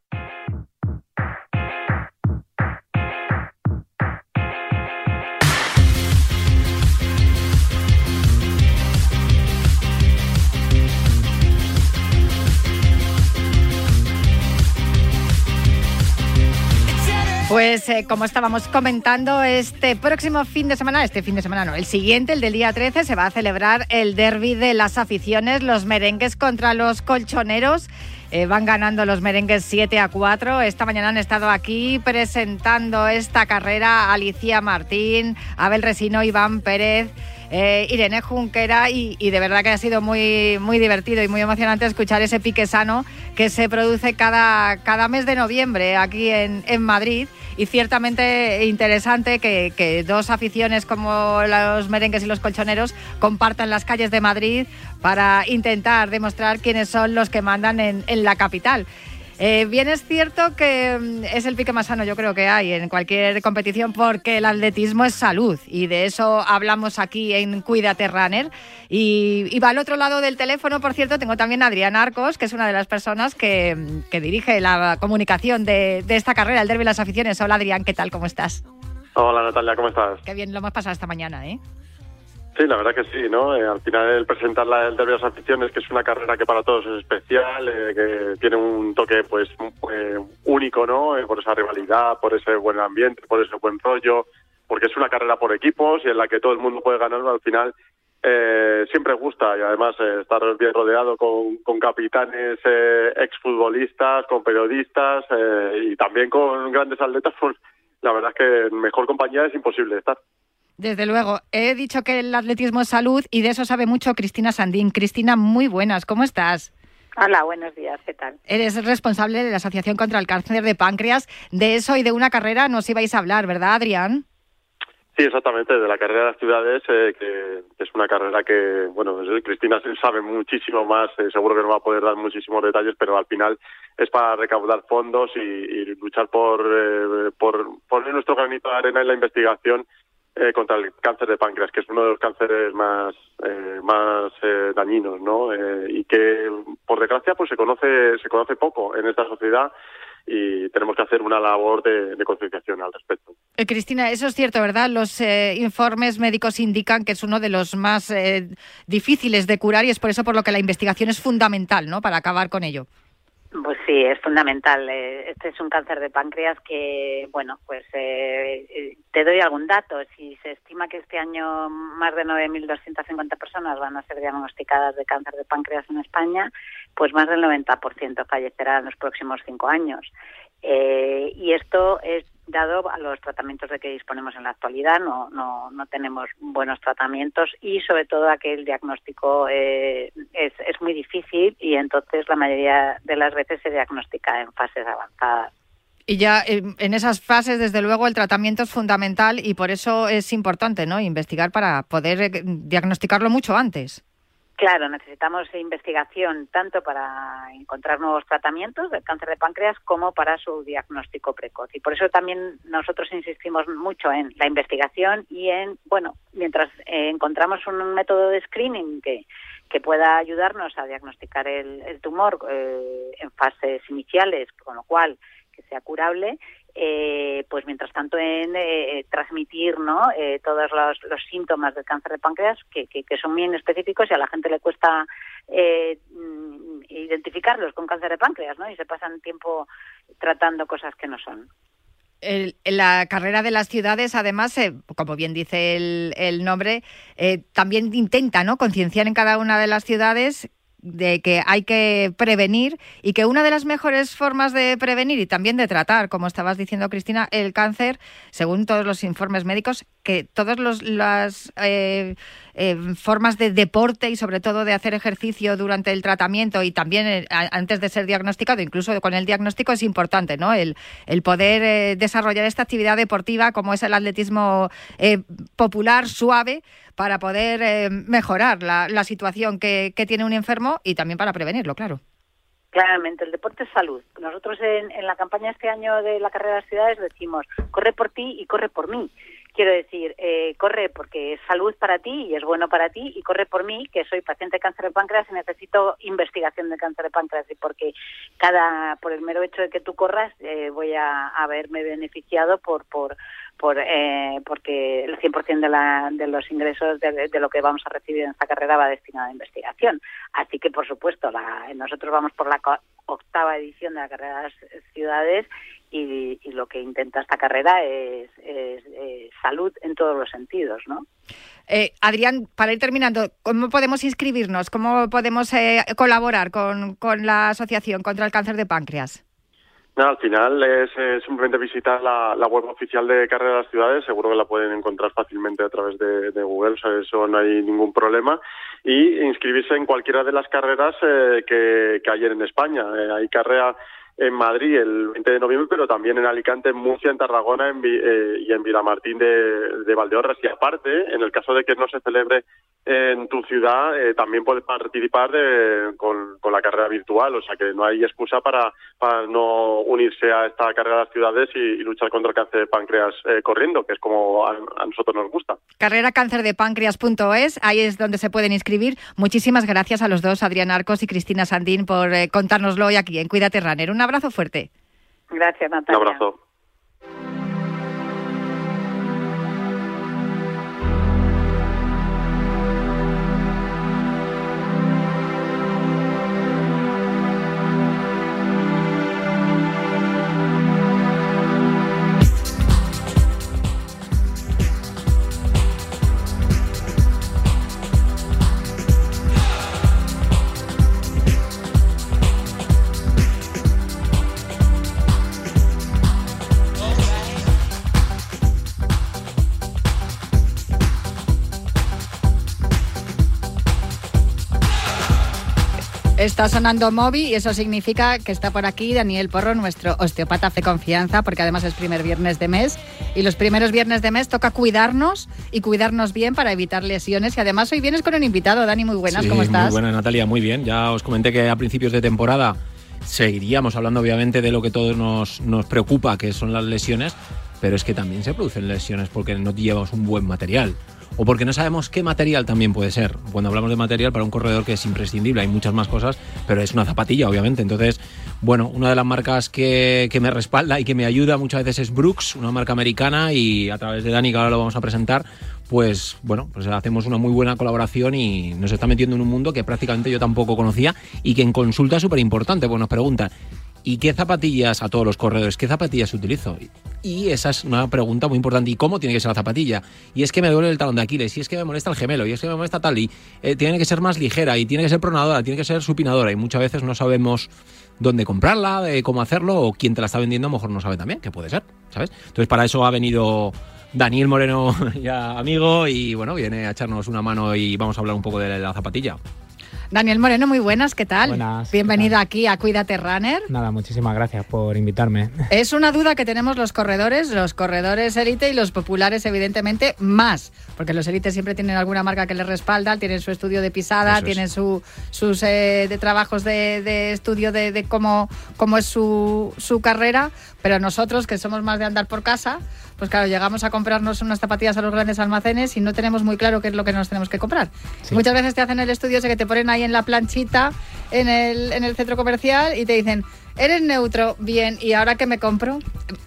[17.55, 21.73] Pues eh, como estábamos comentando, este próximo fin de semana, este fin de semana no,
[21.73, 25.63] el siguiente, el del día 13, se va a celebrar el derby de las aficiones,
[25.63, 27.87] los merengues contra los colchoneros.
[28.31, 30.63] Eh, van ganando los merengues 7 a 4.
[30.63, 37.09] Esta mañana han estado aquí presentando esta carrera Alicia Martín, Abel Resino, Iván Pérez.
[37.51, 41.41] Eh, Irene Junquera y, y de verdad que ha sido muy, muy divertido y muy
[41.41, 43.05] emocionante escuchar ese pique sano
[43.35, 47.27] que se produce cada, cada mes de noviembre aquí en, en Madrid
[47.57, 53.85] y ciertamente interesante que, que dos aficiones como los merengues y los colchoneros compartan las
[53.85, 54.67] calles de Madrid
[55.01, 58.85] para intentar demostrar quiénes son los que mandan en, en la capital.
[59.37, 62.71] Eh, bien es cierto que mm, es el pique más sano yo creo que hay
[62.71, 68.07] en cualquier competición porque el atletismo es salud y de eso hablamos aquí en Cuídate
[68.07, 68.49] Runner
[68.87, 72.37] y, y va al otro lado del teléfono, por cierto, tengo también a Adrián Arcos,
[72.37, 76.33] que es una de las personas que, mm, que dirige la comunicación de, de esta
[76.33, 77.41] carrera, el Derby de las Aficiones.
[77.41, 78.11] Hola Adrián, ¿qué tal?
[78.11, 78.63] ¿Cómo estás?
[79.15, 80.19] Hola Natalia, ¿cómo estás?
[80.23, 81.59] Qué bien lo hemos pasado esta mañana, ¿eh?
[82.57, 83.53] Sí, la verdad que sí, ¿no?
[83.53, 86.37] Eh, al final el presentar la el Derby de las aficiones, que es una carrera
[86.37, 89.49] que para todos es especial, eh, que tiene un toque pues
[89.91, 91.17] eh, único, ¿no?
[91.17, 94.27] Eh, por esa rivalidad, por ese buen ambiente, por ese buen rollo,
[94.67, 97.19] porque es una carrera por equipos y en la que todo el mundo puede ganar,
[97.27, 97.73] al final
[98.91, 102.57] siempre gusta y además estar bien rodeado con, con capitanes
[103.17, 105.25] exfutbolistas, con periodistas
[105.79, 107.55] y también con grandes atletas, pues
[108.01, 110.17] la verdad es que mejor compañía es imposible estar.
[110.77, 114.51] Desde luego, he dicho que el atletismo es salud y de eso sabe mucho Cristina
[114.51, 114.91] Sandín.
[114.91, 116.73] Cristina, muy buenas, ¿cómo estás?
[117.15, 118.37] Hola, buenos días, ¿qué tal?
[118.43, 121.27] Eres responsable de la Asociación contra el Cáncer de Páncreas.
[121.51, 124.25] De eso y de una carrera nos ibais a hablar, ¿verdad, Adrián?
[125.17, 129.17] Sí, exactamente, de la carrera de las ciudades, eh, que, es una carrera que, bueno,
[129.45, 133.17] Cristina sabe muchísimo más, eh, seguro que nos va a poder dar muchísimos detalles, pero
[133.17, 133.57] al final
[133.97, 138.99] es para recaudar fondos y, y luchar por, eh, por poner nuestro granito de arena
[138.99, 139.87] en la investigación
[140.35, 144.31] eh, contra el cáncer de páncreas, que es uno de los cánceres más eh, más
[144.41, 145.53] eh, dañinos, ¿no?
[145.53, 146.49] Eh, y que
[146.85, 149.71] por desgracia pues se conoce se conoce poco en esta sociedad
[150.27, 153.33] y tenemos que hacer una labor de, de concienciación al respecto.
[153.57, 154.89] Eh, Cristina, eso es cierto, ¿verdad?
[154.89, 158.11] Los informes médicos indican que es uno de los más
[158.87, 162.01] difíciles de curar y es por eso por lo que la investigación es fundamental, ¿no?
[162.01, 162.87] Para acabar con ello.
[163.63, 164.89] Pues sí, es fundamental.
[164.89, 169.67] Eh, Este es un cáncer de páncreas que, bueno, pues eh, eh, te doy algún
[169.67, 169.97] dato.
[170.15, 175.05] Si se estima que este año más de 9.250 personas van a ser diagnosticadas de
[175.05, 176.51] cáncer de páncreas en España,
[176.95, 180.11] pues más del 90% fallecerá en los próximos cinco años.
[180.61, 185.29] Eh, y esto es dado a los tratamientos de que disponemos en la actualidad, no,
[185.29, 190.81] no, no tenemos buenos tratamientos y sobre todo a que el diagnóstico eh, es, es
[190.81, 195.53] muy difícil y entonces la mayoría de las veces se diagnostica en fases avanzadas.
[196.07, 200.07] Y ya eh, en esas fases, desde luego, el tratamiento es fundamental y por eso
[200.07, 200.99] es importante, ¿no?
[200.99, 204.03] Investigar para poder eh, diagnosticarlo mucho antes.
[204.55, 210.63] Claro, necesitamos investigación tanto para encontrar nuevos tratamientos del cáncer de páncreas como para su
[210.63, 211.69] diagnóstico precoz.
[211.73, 217.09] Y por eso también nosotros insistimos mucho en la investigación y en, bueno, mientras eh,
[217.09, 219.25] encontramos un método de screening que,
[219.69, 225.17] que pueda ayudarnos a diagnosticar el, tumor eh, en fases iniciales, con lo cual
[225.51, 226.39] que sea curable,
[226.77, 230.11] eh, pues mientras tanto en eh, transmitir ¿no?
[230.11, 234.27] Eh, todos los, síntomas del cáncer de páncreas que, son bien específicos y a la
[234.27, 235.05] gente le cuesta
[235.47, 238.69] mm, identificarlos con cáncer de páncreas ¿no?
[238.69, 239.69] y se pasan tiempo
[240.19, 241.47] tratando cosas que no son.
[242.65, 244.59] la carrera de las ciudades, además,
[244.97, 246.83] como bien dice el, el nombre,
[247.53, 248.57] también intenta ¿no?
[248.57, 250.49] concienciar en cada una de las ciudades
[250.81, 255.25] de que hay que prevenir y que una de las mejores formas de prevenir y
[255.25, 257.99] también de tratar, como estabas diciendo Cristina, el cáncer,
[258.31, 262.15] según todos los informes médicos, que todas las eh,
[262.53, 267.07] eh, formas de deporte y sobre todo de hacer ejercicio durante el tratamiento y también
[267.07, 270.53] eh, antes de ser diagnosticado, incluso con el diagnóstico es importante, ¿no?
[270.53, 270.75] El,
[271.23, 274.69] poder desarrollar esta actividad deportiva como es el atletismo
[275.55, 276.61] popular, suave,
[276.93, 281.99] para poder mejorar la, situación que tiene un enfermo y también para prevenirlo, claro.
[282.69, 284.01] Claramente, el deporte es salud.
[284.19, 287.93] Nosotros en, en, la campaña este año de la carrera de las ciudades decimos, corre
[287.93, 289.09] por ti y corre por mí.
[289.55, 293.21] Quiero decir, eh, corre porque es salud para ti y es bueno para ti y
[293.23, 297.05] corre por mí, que soy paciente de cáncer de páncreas y necesito investigación de cáncer
[297.05, 297.93] de páncreas y porque
[298.35, 302.83] cada, por el mero hecho de que tú corras, eh, voy a haberme beneficiado por,
[302.83, 303.15] por,
[303.57, 307.89] por eh, porque el 100% de, la, de los ingresos de, lo que vamos a
[307.91, 310.01] recibir en esta carrera va destinado a investigación.
[310.33, 312.59] Así que, por supuesto, la, nosotros vamos por la
[313.05, 315.47] octava edición de la carrera de las ciudades
[315.91, 318.29] y, lo que intenta esta carrera es,
[319.41, 321.05] salud en todos los sentidos, ¿no?
[321.67, 324.69] Eh, Adrián, para ir terminando, ¿cómo podemos inscribirnos?
[324.69, 329.23] ¿Cómo podemos eh, colaborar con, la Asociación contra el Cáncer de Páncreas?
[329.97, 330.91] al final es,
[331.23, 335.11] simplemente visitar la, web oficial de Carrera de las Ciudades, seguro que la pueden encontrar
[335.13, 338.37] fácilmente a través de, Google, o sea, eso no hay ningún problema,
[338.83, 342.83] y inscribirse en cualquiera de las carreras eh, que, que hay en España.
[343.15, 343.73] hay carrera
[344.17, 347.81] en Madrid el 20 de noviembre, pero también en Alicante, en Murcia, en Tarragona en,
[347.83, 350.37] eh, y en Vilamartín de, de, Valdeorras.
[350.41, 352.45] Y aparte, en el caso de que no se celebre
[352.85, 357.35] en tu ciudad, eh, también puedes participar de, con, con, la carrera virtual.
[357.35, 361.13] O sea que no hay excusa para, para no unirse a esta carrera de las
[361.13, 364.85] ciudades y, luchar contra el cáncer de páncreas eh, corriendo, que es como a, a,
[364.85, 365.57] nosotros nos gusta.
[365.77, 366.11] Carrera
[366.55, 368.95] Páncreas.es, ahí es donde se pueden inscribir.
[369.17, 373.27] Muchísimas gracias a los dos, Adrián Arcos y Cristina Sandín, por contárnoslo hoy aquí en
[373.27, 373.91] Cuídate Runner.
[373.91, 374.69] Una abrazo fuerte.
[375.29, 375.99] Gracias, Natalia.
[375.99, 376.44] Un abrazo.
[416.25, 420.63] Está sonando Moby y eso significa que está por aquí Daniel Porro, nuestro osteopata de
[420.63, 422.79] confianza, porque además es primer viernes de mes
[423.13, 427.41] y los primeros viernes de mes toca cuidarnos y cuidarnos bien para evitar lesiones y
[427.41, 429.65] además hoy vienes con un invitado, Dani, muy buenas, ¿cómo estás?
[429.65, 430.65] Muy buenas, Natalia, muy bien.
[430.65, 432.55] Ya os comenté que a principios de temporada
[433.05, 437.13] seguiríamos hablando obviamente de lo que todos nos, nos preocupa, que son las lesiones,
[437.61, 440.73] pero es que también se producen lesiones porque no llevamos un buen material
[441.17, 443.17] o porque no sabemos qué material también puede ser.
[443.31, 446.61] Cuando hablamos de material para un corredor que es imprescindible, hay muchas más cosas, pero
[446.61, 447.61] es una zapatilla, obviamente.
[447.61, 447.99] Entonces,
[448.41, 451.93] bueno, una de las marcas que, me respalda y que me ayuda muchas veces es
[451.93, 455.25] Brooks, una marca americana, y a través de Dani, que ahora lo vamos a presentar,
[455.69, 459.51] pues bueno, pues hacemos una muy buena colaboración y nos está metiendo en un mundo
[459.51, 460.93] que prácticamente yo tampoco conocía
[461.23, 462.67] y que en consulta es súper importante.
[462.67, 463.31] Pues nos preguntan,
[463.85, 465.55] ¿y qué zapatillas a todos los corredores?
[465.55, 466.57] ¿Qué zapatillas utilizo?
[467.03, 468.71] Y esa es una pregunta muy importante.
[468.71, 469.83] ¿Y cómo tiene que ser la zapatilla?
[470.15, 471.95] Y es que me duele el talón de Aquiles, y es que me molesta el
[471.95, 473.09] gemelo, y es que me molesta tal, y
[473.43, 476.31] eh, tiene que ser más ligera, y tiene que ser pronadora, tiene que ser supinadora,
[476.31, 477.49] y muchas veces no sabemos
[477.99, 480.81] dónde comprarla, de cómo hacerlo, o quién te la está vendiendo, a lo mejor no
[480.81, 482.11] sabe también, que puede ser, ¿sabes?
[482.27, 483.53] Entonces para eso ha venido
[483.93, 488.15] Daniel Moreno, ya amigo, y bueno, viene a echarnos una mano y vamos a hablar
[488.15, 489.17] un poco de la zapatilla.
[489.95, 491.29] Daniel Moreno, muy buenas, ¿qué tal?
[491.29, 491.71] Buenas.
[491.71, 493.41] Bienvenido aquí a Cuídate Runner.
[493.47, 495.29] Nada, muchísimas gracias por invitarme.
[495.51, 500.51] Es una duda que tenemos los corredores, los corredores élite y los populares, evidentemente, más.
[500.75, 504.21] Porque los élites siempre tienen alguna marca que les respalda, tienen su estudio de pisada,
[504.21, 508.27] tienen su, sus eh, de trabajos de, de estudio de, de, cómo,
[508.57, 510.31] cómo es su, su carrera.
[510.61, 512.59] Pero nosotros, que somos más de andar por casa,
[512.97, 516.37] pues claro, llegamos a comprarnos unas zapatillas a los grandes almacenes y no tenemos muy
[516.37, 517.69] claro qué es lo que nos tenemos que comprar.
[518.01, 518.15] Sí.
[518.15, 520.71] Muchas veces te hacen el estudio ese que te ponen ahí en la planchita
[521.11, 523.23] en el, en el centro comercial y te dicen,
[523.57, 525.79] eres neutro, bien, ¿y ahora qué me compro?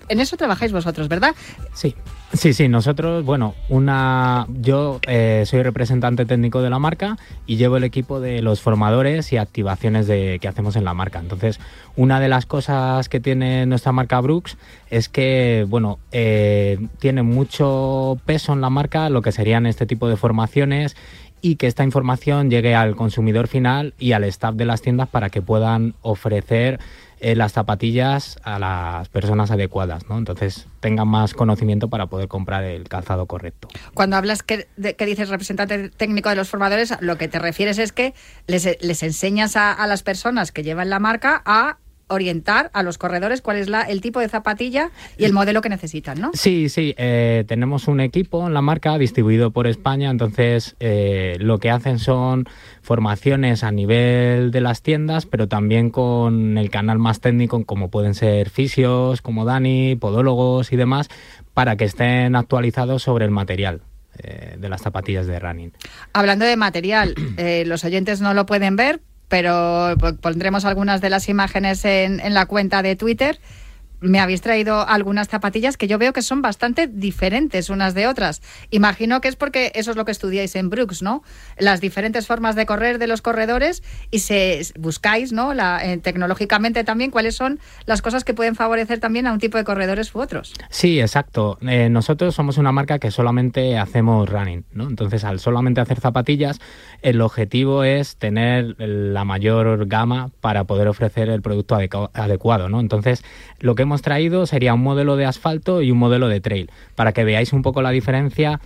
[0.09, 1.35] En eso trabajáis vosotros, ¿verdad?
[1.73, 1.95] Sí.
[2.35, 7.17] Sí, sí, nosotros, bueno, una, yo eh, soy representante técnico de la marca
[7.47, 11.21] y llevo el equipo de los formadores y activaciones de, que hacemos en la marca.
[11.21, 11.59] Entonces,
[11.97, 14.59] una de las cosas que tiene nuestra marca Brooks
[14.91, 20.07] es que, bueno, eh, tiene mucho peso en la marca lo que serían este tipo
[20.07, 20.97] de formaciones
[21.41, 25.31] y que esta información llegue al consumidor final y al staff de las tiendas para
[25.31, 26.79] que puedan ofrecer
[27.21, 30.19] eh, las zapatillas a las personas adecuadas, ¿no?
[30.19, 33.69] Entonces tengan más conocimiento para poder comprar el calzado correcto.
[33.95, 37.93] Cuando hablas que, que dices representante técnico de los formadores, lo que te refieres es
[37.93, 38.15] que
[38.47, 41.79] les, les enseñas a, a las personas que llevan la marca a
[42.09, 45.69] orientar a los corredores cuál es la, el tipo de zapatilla y el modelo que
[45.69, 46.31] necesitan, ¿no?
[46.35, 46.95] Sí, sí.
[46.99, 51.99] Eh, tenemos un equipo en la marca distribuido por España, entonces eh, lo que hacen
[51.99, 52.47] son
[52.83, 58.15] formaciones a nivel de las tiendas, pero también con el canal más técnico, como pueden
[58.15, 61.09] ser fisios, como Dani, podólogos y demás,
[61.55, 63.83] para que estén actualizados sobre el material
[64.21, 65.73] eh, de las zapatillas de running.
[66.13, 71.29] Hablando de material, eh, los oyentes no lo pueden ver, pero pondremos algunas de las
[71.29, 73.39] imágenes en, en la cuenta de Twitter
[74.01, 78.43] me habéis traído algunas zapatillas que yo veo que son bastante diferentes unas de otras.
[78.71, 81.23] Imagino que es porque eso es lo que estudiáis en Brooks, ¿no?
[81.59, 85.55] Las diferentes formas de correr de los corredores y se buscáis, ¿no?
[85.55, 89.59] La, eh, tecnológicamente también cuáles son las cosas que pueden favorecer también a un tipo
[89.59, 90.55] de corredores u otros.
[90.71, 91.59] Sí, exacto.
[91.63, 94.89] Eh, nosotros somos una marca que solamente hacemos running, ¿no?
[94.89, 96.61] Entonces, al solamente hacer zapatillas,
[97.03, 102.81] el objetivo es tener la mayor gama para poder ofrecer el producto adecuado, ¿no?
[102.81, 103.25] Entonces,
[103.61, 107.13] lo que hemos traído sería un modelo de asfalto y un modelo de trail, para
[107.13, 108.61] que veáis un poco la diferencia.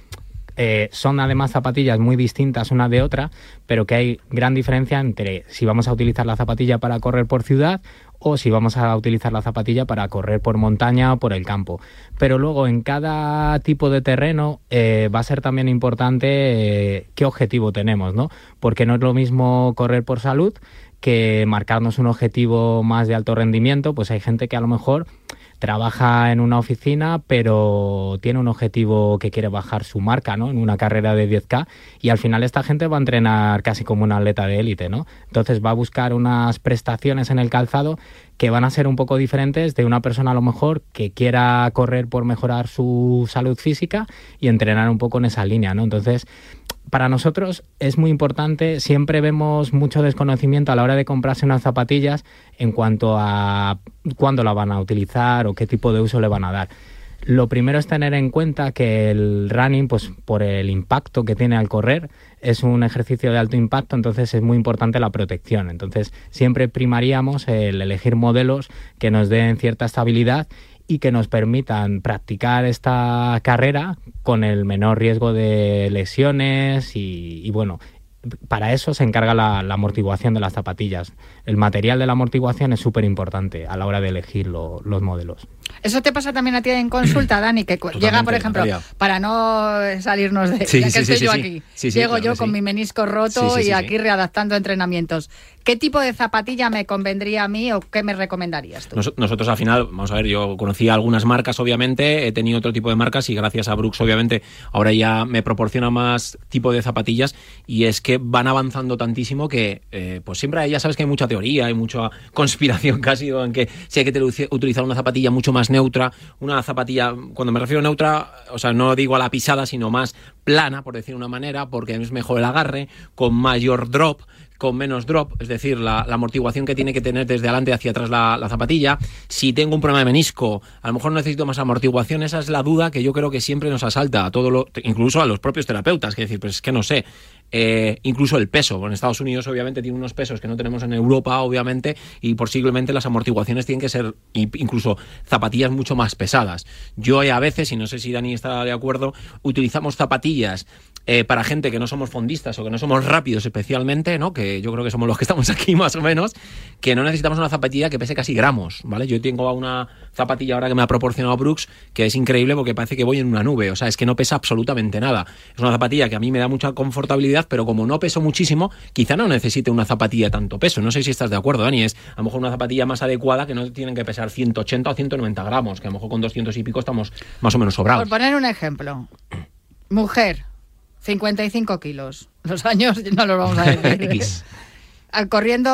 [0.56, 3.30] Eh, son además zapatillas muy distintas una de otra,
[3.66, 7.42] pero que hay gran diferencia entre si vamos a utilizar la zapatilla para correr por
[7.42, 7.80] ciudad
[8.18, 11.80] o si vamos a utilizar la zapatilla para correr por montaña o por el campo.
[12.18, 17.24] Pero luego en cada tipo de terreno eh, va a ser también importante eh, qué
[17.24, 18.28] objetivo tenemos, ¿no?
[18.60, 20.54] Porque no es lo mismo correr por salud
[21.02, 25.06] que marcarnos un objetivo más de alto rendimiento, pues hay gente que a lo mejor
[25.58, 30.50] trabaja en una oficina, pero tiene un objetivo que quiere bajar su marca, ¿no?
[30.50, 31.66] En una carrera de 10K
[32.00, 35.06] y al final esta gente va a entrenar casi como un atleta de élite, ¿no?
[35.26, 37.98] Entonces va a buscar unas prestaciones en el calzado
[38.36, 41.70] que van a ser un poco diferentes de una persona a lo mejor que quiera
[41.72, 44.06] correr por mejorar su salud física
[44.40, 45.84] y entrenar un poco en esa línea, ¿no?
[45.84, 46.26] Entonces,
[46.90, 51.62] para nosotros es muy importante, siempre vemos mucho desconocimiento a la hora de comprarse unas
[51.62, 52.24] zapatillas
[52.58, 53.78] en cuanto a
[54.16, 56.68] cuándo la van a utilizar o qué tipo de uso le van a dar.
[57.24, 61.56] Lo primero es tener en cuenta que el running, pues por el impacto que tiene
[61.56, 62.10] al correr,
[62.42, 65.70] es un ejercicio de alto impacto, entonces es muy importante la protección.
[65.70, 68.68] Entonces siempre primaríamos el elegir modelos
[68.98, 70.48] que nos den cierta estabilidad
[70.86, 77.78] y que nos permitan practicar esta carrera con el menor riesgo de lesiones y, bueno,
[78.48, 81.12] para eso se encarga la, amortiguación de las zapatillas.
[81.44, 85.02] El material de la amortiguación es súper importante a la hora de elegir lo, los
[85.02, 85.48] modelos.
[85.82, 88.80] Eso te pasa también a ti en consulta, Dani, que Totalmente, llega, por ejemplo, María.
[88.98, 90.66] para no salirnos de...
[90.66, 91.38] Sí, ya que sí, estoy sí, yo sí.
[91.40, 92.52] aquí, Sí, sí, llego claro yo con sí.
[92.52, 93.98] mi menisco roto Sí, sí, y sí, aquí sí.
[93.98, 95.30] readaptando entrenamientos.
[95.64, 98.96] ¿Qué tipo de zapatilla me convendría a mí o qué me recomendarías tú?
[98.96, 102.72] Nos- nosotros al final, vamos a ver, yo conocía algunas marcas, obviamente, he tenido otro
[102.72, 106.82] tipo de marcas y gracias a Brooks, obviamente, ahora ya me proporciona más tipo de
[106.82, 107.34] zapatillas
[107.66, 111.28] y es que van avanzando tantísimo que, eh, pues siempre, ya sabes que hay mucha
[111.32, 115.52] teoría, hay mucha conspiración casi, en que si hay que utilizar una zapatilla mucho mucho
[115.52, 119.28] más neutra, una zapatilla, cuando me refiero a neutra, o sea, no digo a la
[119.28, 120.14] pisada, sino más
[120.44, 124.20] plana, por decir una manera, porque es mejor el agarre, con mayor drop,
[124.56, 128.08] con menos drop, es decir, la, amortiguación que tiene que tener desde adelante hacia atrás
[128.08, 129.00] la, zapatilla.
[129.26, 132.62] Si tengo un problema de menisco, a lo mejor necesito más amortiguación, esa es la
[132.62, 135.66] duda que yo creo que siempre nos asalta a todo lo, incluso a los propios
[135.66, 137.04] terapeutas, que decir, pues es que no sé,
[137.52, 138.84] eh, incluso el peso.
[138.86, 142.92] En Estados Unidos, obviamente, tiene unos pesos que no tenemos en Europa, obviamente, y posiblemente
[142.92, 146.66] las amortiguaciones tienen que ser incluso zapatillas mucho más pesadas.
[146.96, 150.66] Yo a veces, y no sé si Dani está de acuerdo, utilizamos zapatillas
[151.06, 154.32] eh, para gente que no somos fondistas o que no somos rápidos especialmente, ¿no?
[154.32, 156.32] que yo creo que somos los que estamos aquí más o menos,
[156.80, 158.80] que no necesitamos una zapatilla que pese casi gramos.
[158.84, 159.06] ¿vale?
[159.06, 162.96] Yo tengo una zapatilla ahora que me ha proporcionado Brooks que es increíble porque parece
[162.96, 165.26] que voy en una nube, o sea, es que no pesa absolutamente nada.
[165.54, 168.70] Es una zapatilla que a mí me da mucha confortabilidad pero como no peso muchísimo,
[168.92, 170.80] quizá no necesite una zapatilla de tanto peso.
[170.80, 171.82] No sé si estás de acuerdo, Dani.
[171.82, 174.94] Es a lo mejor una zapatilla más adecuada que no tienen que pesar 180 o
[174.94, 178.08] 190 gramos, que a lo mejor con 200 y pico estamos más o menos sobrados.
[178.08, 179.08] Por poner un ejemplo,
[179.88, 180.44] mujer,
[181.02, 182.28] 55 kilos.
[182.44, 184.22] Los años no los vamos a decir.
[185.28, 185.70] corriendo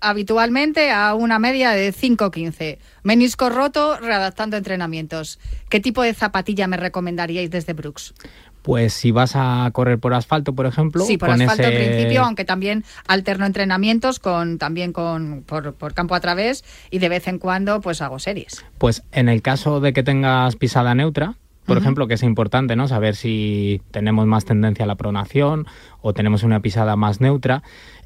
[0.00, 2.78] habitualmente a una media de 5.15.
[3.02, 5.38] Menisco roto, readaptando entrenamientos.
[5.68, 8.14] ¿Qué tipo de zapatilla me recomendaríais desde Brooks?
[8.62, 11.04] Pues si vas a correr por asfalto, por ejemplo.
[11.04, 16.20] Sí, por asfalto al principio, aunque también alterno entrenamientos con también con por, campo a
[16.20, 18.64] través y de vez en cuando pues hago series.
[18.78, 21.34] Pues en el caso de que tengas pisada neutra,
[21.66, 22.88] por ejemplo, que es importante, ¿no?
[22.88, 25.66] Saber si tenemos más tendencia a la pronación
[26.00, 27.62] o tenemos una pisada más neutra.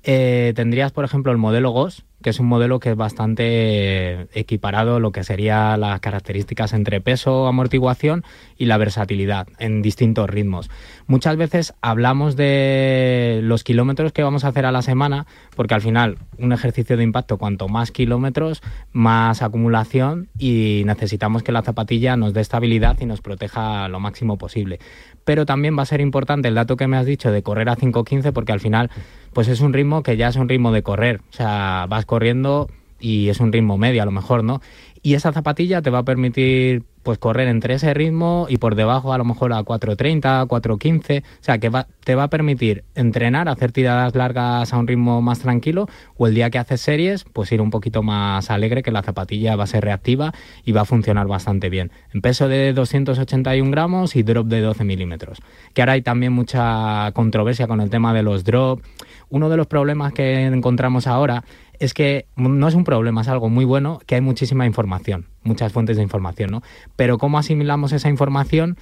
[0.08, 5.00] Eh, tendrías, por ejemplo, el modelo GOS, que es un modelo que es bastante equiparado
[5.00, 8.22] lo que serían las características entre peso, amortiguación
[8.56, 10.70] y la versatilidad en distintos ritmos.
[11.08, 15.26] Muchas veces hablamos de los kilómetros que vamos a hacer a la semana,
[15.56, 21.50] porque al final un ejercicio de impacto, cuanto más kilómetros, más acumulación y necesitamos que
[21.50, 24.78] la zapatilla nos dé estabilidad y nos proteja lo máximo posible.
[25.26, 27.76] Pero también va a ser importante el dato que me has dicho de correr a
[27.76, 28.90] 5.15, porque al final
[29.34, 31.20] pues es un ritmo que ya es un ritmo de correr.
[31.30, 32.68] O sea, vas corriendo
[33.00, 34.62] y es un ritmo medio a lo mejor, ¿no?
[35.06, 39.12] Y esa zapatilla te va a permitir pues correr entre ese ritmo y por debajo
[39.12, 41.70] a lo mejor a 4.30, 4.15, o sea que
[42.02, 45.86] te va a permitir entrenar, hacer tiradas largas a un ritmo más tranquilo
[46.16, 49.54] o el día que haces series pues ir un poquito más alegre que la zapatilla
[49.54, 50.32] va a ser reactiva
[50.64, 51.92] y va a funcionar bastante bien.
[52.12, 55.38] En peso de 281 gramos y drop de 12 milímetros.
[55.72, 58.80] Que ahora hay también mucha controversia con el tema de los drop.
[59.28, 61.44] Uno de los problemas que encontramos ahora
[61.80, 65.72] es que no es un problema, es algo muy bueno, que hay muchísima información, muchas
[65.72, 66.62] fuentes de información, ¿no?
[66.96, 68.76] Pero cómo asimilamos esa información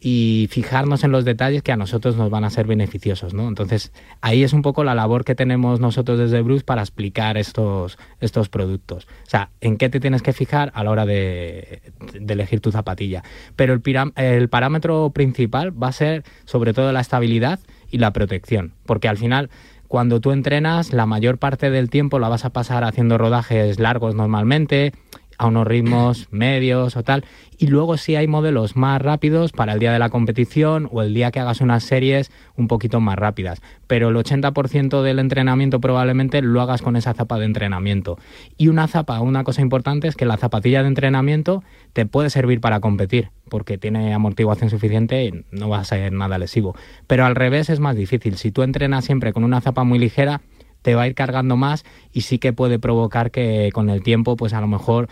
[0.00, 3.48] y fijarnos en los detalles que a nosotros nos van a ser beneficiosos, ¿no?
[3.48, 7.98] Entonces, ahí es un poco la labor que tenemos nosotros desde Bruce para explicar estos,
[8.20, 9.08] estos productos.
[9.26, 11.82] O sea, en qué te tienes que fijar a la hora de,
[12.28, 13.24] elegir tu zapatilla.
[13.56, 13.82] Pero el,
[14.16, 17.58] el parámetro principal va a ser sobre todo la estabilidad
[17.90, 19.50] y la protección, porque al final
[19.88, 24.14] cuando tú entrenas, la mayor parte del tiempo la vas a pasar haciendo rodajes largos
[24.14, 24.92] normalmente,
[25.38, 27.24] a unos ritmos medios o tal.
[27.56, 31.14] Y luego si hay modelos más rápidos para el día de la competición o el
[31.14, 33.60] día que hagas unas series un poquito más rápidas.
[33.86, 38.18] Pero el 80% del entrenamiento probablemente lo hagas con esa zapa de entrenamiento.
[38.58, 41.64] Y una zapa, una cosa importante es que la zapatilla de entrenamiento
[41.94, 46.38] te puede servir para competir, porque tiene amortiguación suficiente y no va a ser nada
[46.38, 46.76] lesivo.
[47.06, 48.36] Pero al revés es más difícil.
[48.36, 50.40] Si tú entrenas siempre con una zapa muy ligera,
[50.82, 54.36] te va a ir cargando más y sí que puede provocar que con el tiempo,
[54.36, 55.08] pues a lo mejor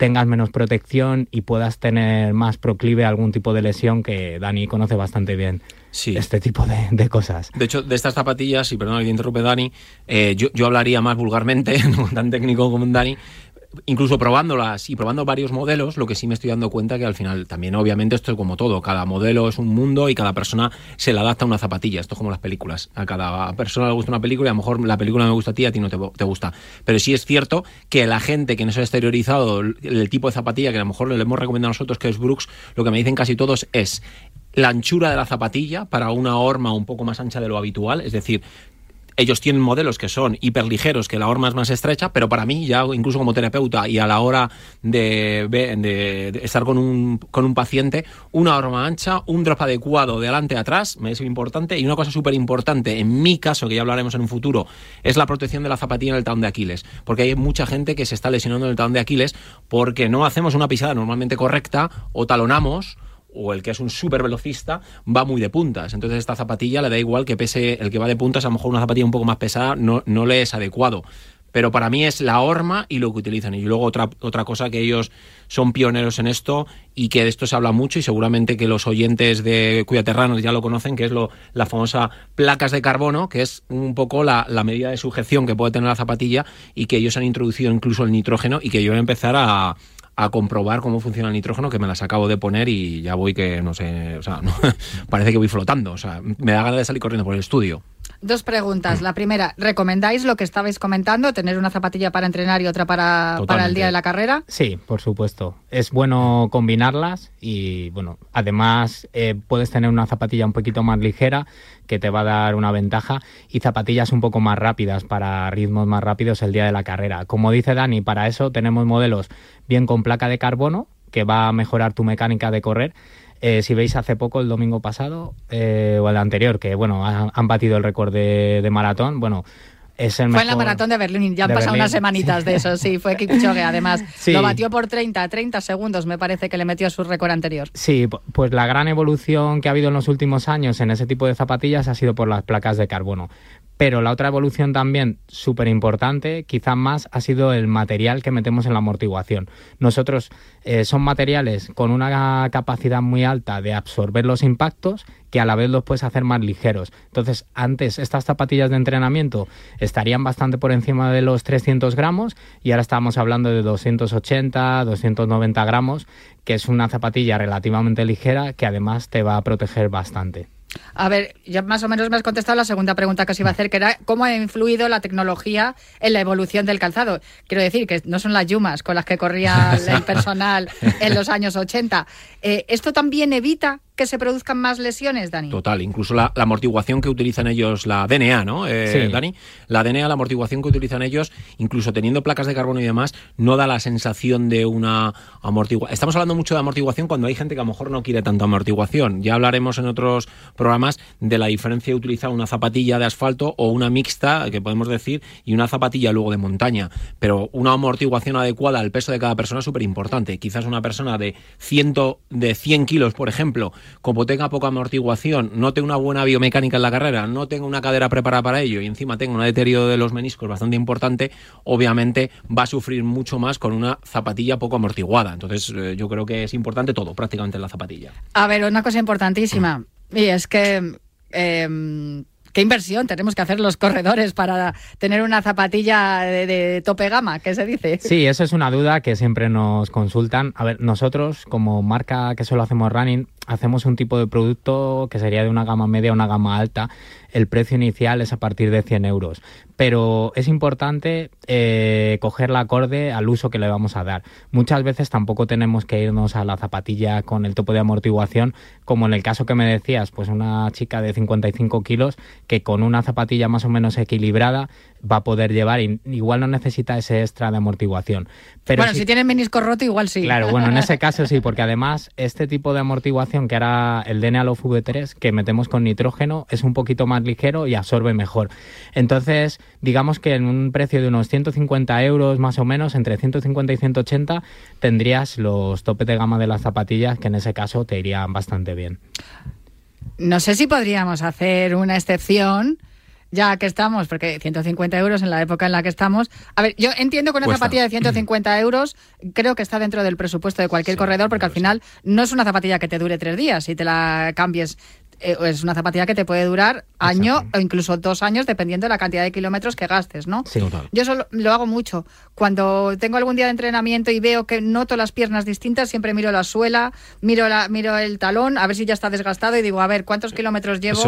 [0.00, 4.66] tengas menos protección y puedas tener más proclive a algún tipo de lesión que Dani
[4.66, 5.60] conoce bastante bien.
[5.90, 6.16] Sí.
[6.16, 7.50] Este tipo de, cosas.
[7.54, 9.72] De hecho, de estas zapatillas, y perdón que interrumpe Dani,
[10.06, 13.18] eh, yo, yo hablaría más vulgarmente, no tan técnico como Dani,
[13.86, 17.14] incluso probándolas y probando varios modelos, lo que sí me estoy dando cuenta que al
[17.14, 20.72] final también obviamente esto es como todo, cada modelo es un mundo y cada persona
[20.96, 23.92] se le adapta a una zapatilla, esto es como las películas, a cada persona le
[23.92, 25.78] gusta una película y a lo mejor la película me gusta a ti, a ti
[25.78, 26.52] no te, gusta,
[26.84, 30.32] pero sí es cierto que la gente que no se ha exteriorizado el, tipo de
[30.32, 32.90] zapatilla que a lo mejor le hemos recomendado a nosotros que es Brooks, lo que
[32.90, 34.02] me dicen casi todos es
[34.52, 38.00] la anchura de la zapatilla para una horma un poco más ancha de lo habitual,
[38.00, 38.42] es decir,
[39.20, 42.66] ellos tienen modelos que son hiperligeros, que la horma es más estrecha, pero para mí,
[42.66, 44.50] ya incluso como terapeuta y a la hora
[44.82, 50.56] de, estar con un, con un paciente, una horma ancha, un drop adecuado de adelante
[50.56, 51.78] a atrás, me es importante.
[51.78, 54.66] Y una cosa súper importante, en mi caso, que ya hablaremos en un futuro,
[55.02, 56.84] es la protección de la zapatilla en el talón de Aquiles.
[57.04, 59.34] Porque hay mucha gente que se está lesionando en el talón de Aquiles
[59.68, 62.96] porque no hacemos una pisada normalmente correcta o talonamos
[63.34, 65.94] o el que es un súper velocista va muy de puntas.
[65.94, 68.52] Entonces esta zapatilla le da igual que pese el que va de puntas, a lo
[68.52, 71.02] mejor una zapatilla un poco más pesada no, no le es adecuado.
[71.52, 73.54] pero para mí es la horma y lo que utilizan.
[73.54, 75.10] Y luego otra, otra cosa que ellos
[75.48, 78.86] son pioneros en esto y que de esto se habla mucho y seguramente que los
[78.86, 83.42] oyentes de Cuyaterranos ya lo conocen, que es lo, la famosa placas de carbono, que
[83.42, 86.98] es un poco la, la medida de sujeción que puede tener la zapatilla y que
[86.98, 89.76] ellos han introducido incluso el nitrógeno y que yo voy a empezar a,
[90.16, 93.34] a comprobar cómo funciona el nitrógeno, que me las acabo de poner y ya voy
[93.34, 94.40] que, no sé, o sea,
[95.08, 97.82] parece que voy flotando, o sea, me da ganas de salir corriendo por el estudio.
[98.22, 99.00] Dos preguntas.
[99.00, 103.40] La primera, ¿recomendáis lo que estabais comentando, tener una zapatilla para entrenar y otra para,
[103.46, 104.44] para el día de la carrera?
[104.46, 105.54] Sí, por supuesto.
[105.70, 111.46] Es bueno combinarlas y, bueno, además eh, puedes tener una zapatilla un poquito más ligera
[111.86, 115.86] que te va a dar una ventaja y zapatillas un poco más rápidas para ritmos
[115.86, 117.24] más rápidos el día de la carrera.
[117.24, 119.28] Como dice Dani, para eso tenemos modelos
[119.66, 122.94] bien con placa de carbono que va a mejorar tu mecánica de correr
[123.40, 127.48] eh, si veis hace poco, el domingo pasado, eh, o el anterior, que bueno, han,
[127.48, 129.44] batido el récord de, maratón, bueno,
[129.96, 132.76] es el Fue en la maratón de Berlín, ya han pasado unas semanitas de eso,
[132.76, 134.02] sí, fue Kipchoge, además.
[134.26, 137.68] Lo batió por 30, 30 segundos, me parece que le metió su récord anterior.
[137.72, 141.26] Sí, pues la gran evolución que ha habido en los últimos años en ese tipo
[141.26, 143.30] de zapatillas ha sido por las placas de carbono.
[143.80, 148.66] Pero la otra evolución también súper importante, quizás más, ha sido el material que metemos
[148.66, 149.48] en la amortiguación.
[149.78, 150.28] Nosotros
[150.64, 155.54] eh, son materiales con una capacidad muy alta de absorber los impactos que a la
[155.54, 156.92] vez los puedes hacer más ligeros.
[157.06, 162.72] Entonces, antes estas zapatillas de entrenamiento estarían bastante por encima de los 300 gramos y
[162.72, 166.06] ahora estamos hablando de 280, 290 gramos,
[166.44, 170.59] que es una zapatilla relativamente ligera que además te va a proteger bastante.
[170.94, 173.48] A ver, ya más o menos me has contestado la segunda pregunta que os iba
[173.48, 177.20] a hacer, que era cómo ha influido la tecnología en la evolución del calzado.
[177.46, 181.28] Quiero decir que no son las yumas con las que corría el personal en los
[181.28, 182.06] años 80.
[182.42, 185.50] Eh, ¿Esto también evita que se produzcan más lesiones, Dani?
[185.50, 189.34] Total, incluso la, amortiguación que utilizan ellos, la DNA, ¿no, eh, Dani?
[189.66, 193.58] La DNA, la amortiguación que utilizan ellos, incluso teniendo placas de carbono y demás, no
[193.58, 195.92] da la sensación de una amortiguación.
[195.92, 198.42] Estamos hablando mucho de amortiguación cuando hay gente que a lo mejor no quiere tanto
[198.42, 199.22] amortiguación.
[199.22, 203.68] Ya hablaremos en otros programas de la diferencia de utilizar una zapatilla de asfalto o
[203.68, 206.88] una mixta, que podemos decir, y una zapatilla luego de montaña.
[207.18, 210.38] Pero una amortiguación adecuada al peso de cada persona es súper importante.
[210.38, 215.72] Quizás una persona de, ciento, de 100 kilos, por ejemplo, como tenga poca amortiguación, no
[215.72, 218.86] tenga una buena biomecánica en la carrera, no tenga una cadera preparada para ello y
[218.86, 221.30] encima tenga un deterioro de los meniscos bastante importante,
[221.64, 225.32] obviamente va a sufrir mucho más con una zapatilla poco amortiguada.
[225.32, 228.12] Entonces, eh, yo creo que es importante todo, prácticamente en la zapatilla.
[228.34, 230.98] A ver, una cosa importantísima, y es que
[231.30, 237.38] em, ¿Qué inversión tenemos que hacer los corredores para tener una zapatilla de, tope gama,
[237.38, 237.98] ¿Qué se dice?
[238.00, 240.52] Sí, eso es una duda que siempre nos consultan.
[240.56, 245.18] A ver, nosotros como marca que solo hacemos running, hacemos un tipo de producto que
[245.18, 246.88] sería de una gama media a una gama alta.
[247.32, 249.42] El precio inicial es a partir de 100 euros.
[249.76, 254.22] Pero es importante eh, coger la acorde al uso que le vamos a dar.
[254.50, 258.54] Muchas veces tampoco tenemos que irnos a la zapatilla con el topo de amortiguación,
[258.84, 262.16] como en el caso que me decías, pues una chica de 55 kilos
[262.46, 264.68] que con una zapatilla más o menos equilibrada
[265.10, 268.28] va a poder llevar, y igual no necesita ese extra de amortiguación.
[268.64, 270.22] Pero bueno, si, tiene menisco roto, igual sí.
[270.22, 274.20] Claro, bueno, en ese caso sí, porque además este tipo de amortiguación que hará el
[274.20, 278.48] DNA Low V3, que metemos con nitrógeno, es un poquito más ligero y absorbe mejor.
[278.94, 283.72] Entonces, digamos que en un precio de unos 150 euros más o menos, entre 150
[283.72, 284.42] y 180,
[284.78, 288.74] tendrías los topes de gama de las zapatillas, que en ese caso te irían bastante
[288.74, 288.98] bien.
[290.18, 292.78] No sé si podríamos hacer una excepción
[293.30, 296.30] ya que estamos, porque 150 euros en la época en la que estamos.
[296.56, 298.96] A ver, yo entiendo que una zapatilla de 150 euros
[299.34, 302.44] creo que está dentro del presupuesto de cualquier corredor, porque al final no es una
[302.44, 304.78] zapatilla que te dure tres días y te la cambies
[305.20, 308.88] eh, es una zapatilla que te puede durar año o incluso dos años dependiendo de
[308.88, 310.44] la cantidad de kilómetros que gastes, ¿no?
[310.46, 310.60] Sí,
[310.92, 312.06] Yo eso lo hago mucho.
[312.34, 316.32] Cuando tengo algún día de entrenamiento y veo que noto las piernas distintas, siempre miro
[316.32, 319.80] la suela, miro la, miro el talón, a ver si ya está desgastado y digo,
[319.80, 321.02] a ver, ¿cuántos kilómetros llevo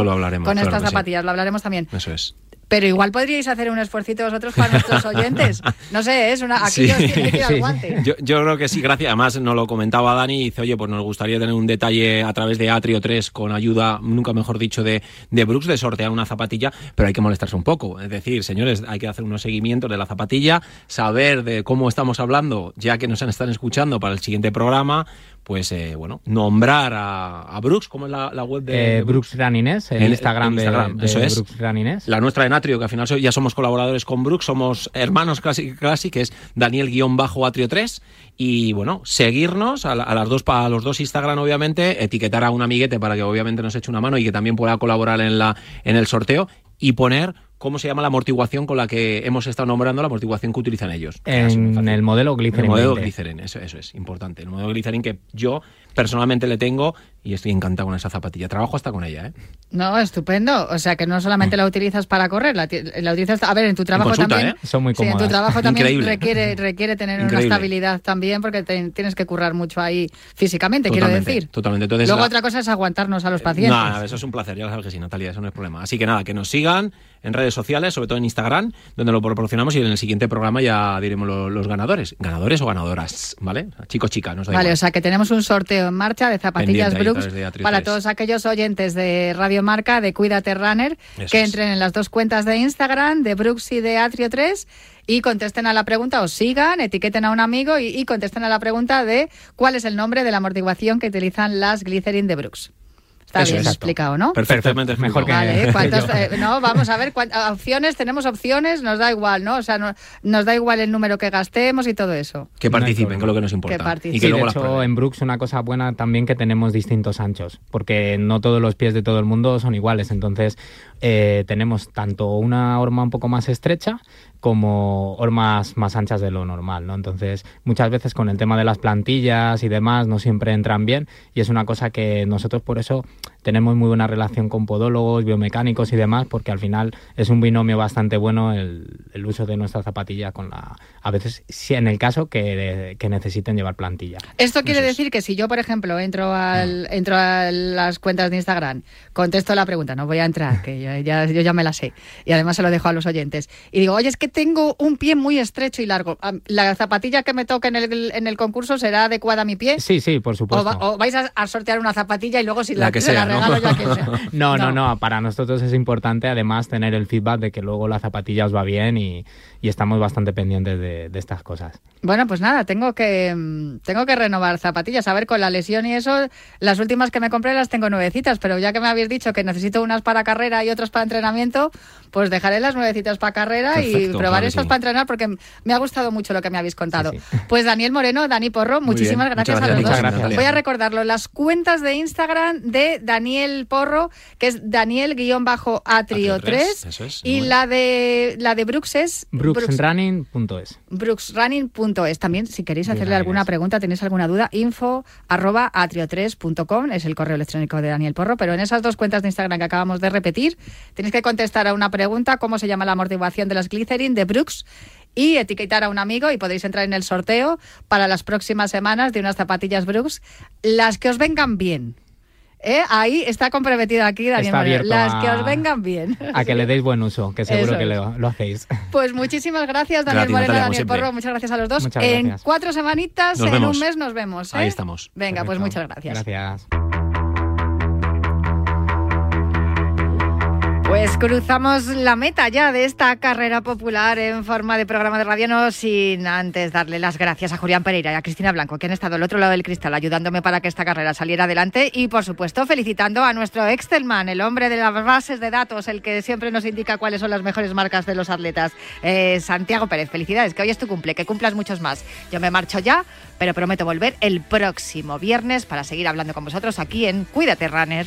[0.45, 1.25] con estas zapatillas?
[1.25, 1.89] Lo hablaremos también.
[1.93, 2.35] Eso es.
[2.73, 5.61] Pero igual podríais hacer un esfuercito vosotros para nuestros oyentes.
[5.91, 6.57] No sé, es una.
[6.65, 7.99] Aquí tiene que al guante.
[8.03, 9.09] Yo, yo, creo que sí, gracias.
[9.09, 12.33] Además, nos lo comentaba Dani y dice, oye, pues nos gustaría tener un detalle a
[12.33, 16.25] través de Atrio 3 con ayuda, nunca mejor dicho, de, de Brooks, de sortear una
[16.25, 18.01] zapatilla, pero hay que molestarse un poco.
[18.01, 22.21] Es decir, señores, hay que hacer unos seguimientos de la zapatilla, saber de cómo estamos
[22.21, 25.07] hablando, ya que nos están escuchando para el siguiente programa
[25.45, 30.11] pues eh, bueno, nombrar a, Brooks, ¿cómo es la, web de eh, Brooks Runnines, el,
[30.11, 31.35] Instagram, de, eso es.
[31.35, 32.09] Brooks Runnines.
[32.09, 35.75] La nuestra de Natrio, que al final ya somos colaboradores con Brooks, somos hermanos casi,
[35.75, 38.03] casi que es Daniel-Atrio3
[38.37, 43.01] y bueno, seguirnos a, las dos a los dos Instagram obviamente, etiquetar a un amiguete
[43.01, 45.97] para que obviamente nos eche una mano y que también pueda colaborar en la en
[45.97, 50.03] el sorteo y poner ¿cómo se llama la amortiguación con la que hemos estado nombrando
[50.03, 51.23] la amortiguación que utilizan ellos?
[51.25, 52.65] En el modelo Glycerin.
[52.65, 53.03] El modelo 20.
[53.03, 54.43] Glycerin, eso, eso es importante.
[54.43, 55.63] El modelo Glycerin que yo
[55.95, 58.49] personalmente le tengo y estoy encantado con esa zapatilla.
[58.49, 59.33] Trabajo hasta con ella, ¿eh?
[59.71, 60.67] No, estupendo.
[60.71, 62.69] O sea, que no solamente la utilizas para correr, la,
[63.01, 63.43] la utilizas...
[63.45, 64.57] A ver, en tu trabajo consulta, también...
[64.57, 64.67] ¿eh?
[64.67, 65.29] Son muy Sí, en tu cómodas.
[65.31, 66.07] trabajo también Increíble.
[66.11, 71.09] requiere, requiere tener una estabilidad también porque te- tienes que currar mucho ahí físicamente, quiero
[71.09, 71.49] decir.
[71.49, 71.85] Totalmente.
[71.85, 73.77] Entonces, Luego la- otra cosa es aguantarnos a los pacientes.
[73.77, 75.83] No, eso es un placer, ya lo sabes que sí, Natalia, eso no es problema.
[75.83, 79.23] Así que nada, que nos sigan en redes sociales, sobre todo en Instagram, donde lo
[79.23, 82.17] proporcionamos y en el siguiente programa ya diremos lo- los ganadores.
[82.19, 83.69] Ganadores o ganadoras, ¿vale?
[83.89, 84.73] Chicos, chicas, nos da Vale, igual.
[84.75, 87.29] o sea que tenemos un sorteo en marcha de zapatillas Brooks
[87.63, 87.85] para 3.
[87.85, 92.09] todos aquellos oyentes de Radio Marca, de Cuídate Runner, Eso que entren en las dos
[92.09, 94.67] cuentas de Instagram, de Brooks y de Atrio 3,
[95.07, 98.49] y contesten a la pregunta, o sigan, etiqueten a un amigo y, y contesten a
[98.49, 102.37] la pregunta de cuál es el nombre de la amortiguación que utilizan las Glycerin de
[102.37, 102.73] Brooks.
[103.33, 103.69] Está Eso bien es.
[103.69, 104.35] explicado, ¿no?
[104.35, 105.51] Perfectamente Mejor explicado.
[105.53, 106.13] que- Vale, ¿cuántos, yo.
[106.35, 107.15] eh, no, vamos a ver,
[107.51, 109.57] opciones, tenemos opciones, nos da igual, ¿no?
[109.57, 112.51] O sea, no- nos da igual el número que gastemos y todo eso.
[112.59, 113.79] Que participen, que es lo que nos importa.
[113.79, 114.17] Que participen.
[114.17, 117.21] y que Sí, luego de hecho, en Brooks una cosa buena también que tenemos distintos
[117.21, 120.11] anchos, porque no todos los pies de todo el mundo son iguales.
[120.11, 120.59] Entonces,
[121.01, 124.01] eh, tenemos tanto una horma un poco más estrecha
[124.43, 126.97] como hormas más anchas de lo normal, ¿no?
[126.97, 131.07] Entonces, muchas veces con el tema de las plantillas y demás no siempre entran bien
[131.33, 133.05] y es una cosa que nosotros por eso
[133.43, 137.79] tenemos muy buena relación con podólogos, biomecánicos y demás, porque al final es un binomio
[137.79, 140.75] bastante bueno el, el uso de nuestra zapatilla con la...
[141.03, 144.19] A veces, si en el caso que, que necesiten llevar plantilla.
[144.39, 148.37] Esto quiere decir que si yo, por ejemplo, entro al entro a las cuentas de
[148.37, 148.83] Instagram,
[149.13, 151.93] contesto la pregunta, no voy a entrar, que yo ya, yo ya me la sé,
[152.25, 154.97] y además se lo dejo a los oyentes, y digo, oye, es que tengo un
[154.97, 158.79] pie muy estrecho y largo, ¿la zapatilla que me toque en el, en el concurso
[158.79, 159.81] será adecuada a mi pie?
[159.81, 160.65] Sí, sí, por O, supuesto.
[160.65, 163.13] va- o vais a, a sortear una zapatilla y luego si la, La que se
[163.13, 163.41] la sea, ¿no?
[163.41, 164.09] regalo yo a quien sea.
[164.33, 167.99] No, no, no, para nosotros es importante además tener el feedback de que luego la
[167.99, 169.25] zapatilla os va bien y,
[169.61, 171.81] y estamos bastante pendientes de, de estas cosas.
[172.03, 175.07] Bueno, pues nada, tengo que mm, tengo que renovar zapatillas.
[175.09, 176.29] A ver, con la lesión y eso,
[176.59, 179.45] las últimas que me compré las tengo nuevecitas, pero ya que me habéis dicho que
[179.45, 181.71] necesito unas para carrera y otras para entrenamiento,
[182.11, 185.29] pues dejaré las nuevecitas para carrera y probaré estas para entrenar porque
[185.65, 187.13] me ha gustado mucho lo que me habéis contado.
[187.49, 190.35] Pues Daniel Moreno, Dani Porro, Muy muchísimas bien, gracias, a los dos.
[190.35, 196.43] Voy a recordarlo, las cuentas de Instagram de Daniel Porro, que es Daniel-Atrio Atrio 3,
[196.43, 200.79] tres, eso es, y muy la de la de Brooks es Brooksrunning.es.
[200.93, 202.19] brooksrunning.es.
[202.19, 207.35] También, si queréis hacerle alguna pregunta, tenéis alguna duda, info arroba atrio3.com es el correo
[207.35, 208.37] electrónico de Daniel Porro.
[208.37, 210.57] Pero en esas dos cuentas de Instagram que acabamos de repetir,
[210.95, 214.25] tenéis que contestar a una pregunta, cómo se llama la amortiguación de las Glycerin de
[214.25, 214.65] Brooks
[215.15, 219.13] y etiquetar a un amigo y podéis entrar en el sorteo para las próximas semanas
[219.13, 220.23] de unas zapatillas Brooks,
[220.63, 221.97] las que os vengan bien.
[222.65, 222.83] ¿Eh?
[222.89, 226.17] Ahí está comprometido aquí Daniel Las a- que os vengan bien.
[226.33, 228.69] A que le deis buen uso, que seguro Eso que lo, lo hacéis.
[228.93, 230.99] Pues muchísimas gracias, Daniel Gracias, Moreno, Daniel siempre.
[231.01, 231.13] Porro.
[231.13, 231.83] Muchas gracias a los dos.
[231.83, 232.43] Muchas en gracias.
[232.43, 233.77] cuatro semanitas, Nos en vemos.
[233.77, 234.55] un mes nos vemos.
[234.55, 234.59] ¿eh?
[234.59, 235.11] Ahí estamos.
[235.15, 236.15] Venga, pues muchas gracias.
[236.25, 236.82] Gracias.
[240.93, 245.49] Pues cruzamos la meta ya de esta carrera popular en forma de programa de radio,
[245.49, 248.93] no sin antes darle las gracias a Julián Pereira y a Cristina Blanco, que han
[248.93, 252.27] estado al otro lado del cristal ayudándome para que esta carrera saliera adelante y, por
[252.27, 256.51] supuesto, felicitando a nuestro Excelman, el hombre de las bases de datos, el que siempre
[256.51, 258.73] nos indica cuáles son las mejores marcas de los atletas.
[259.03, 262.05] Eh, Santiago Pérez, felicidades, que hoy es tu cumple, que cumplas muchos más.
[262.31, 263.07] Yo me marcho ya,
[263.39, 268.07] pero prometo volver el próximo viernes para seguir hablando con vosotros aquí en Cuídate Runner.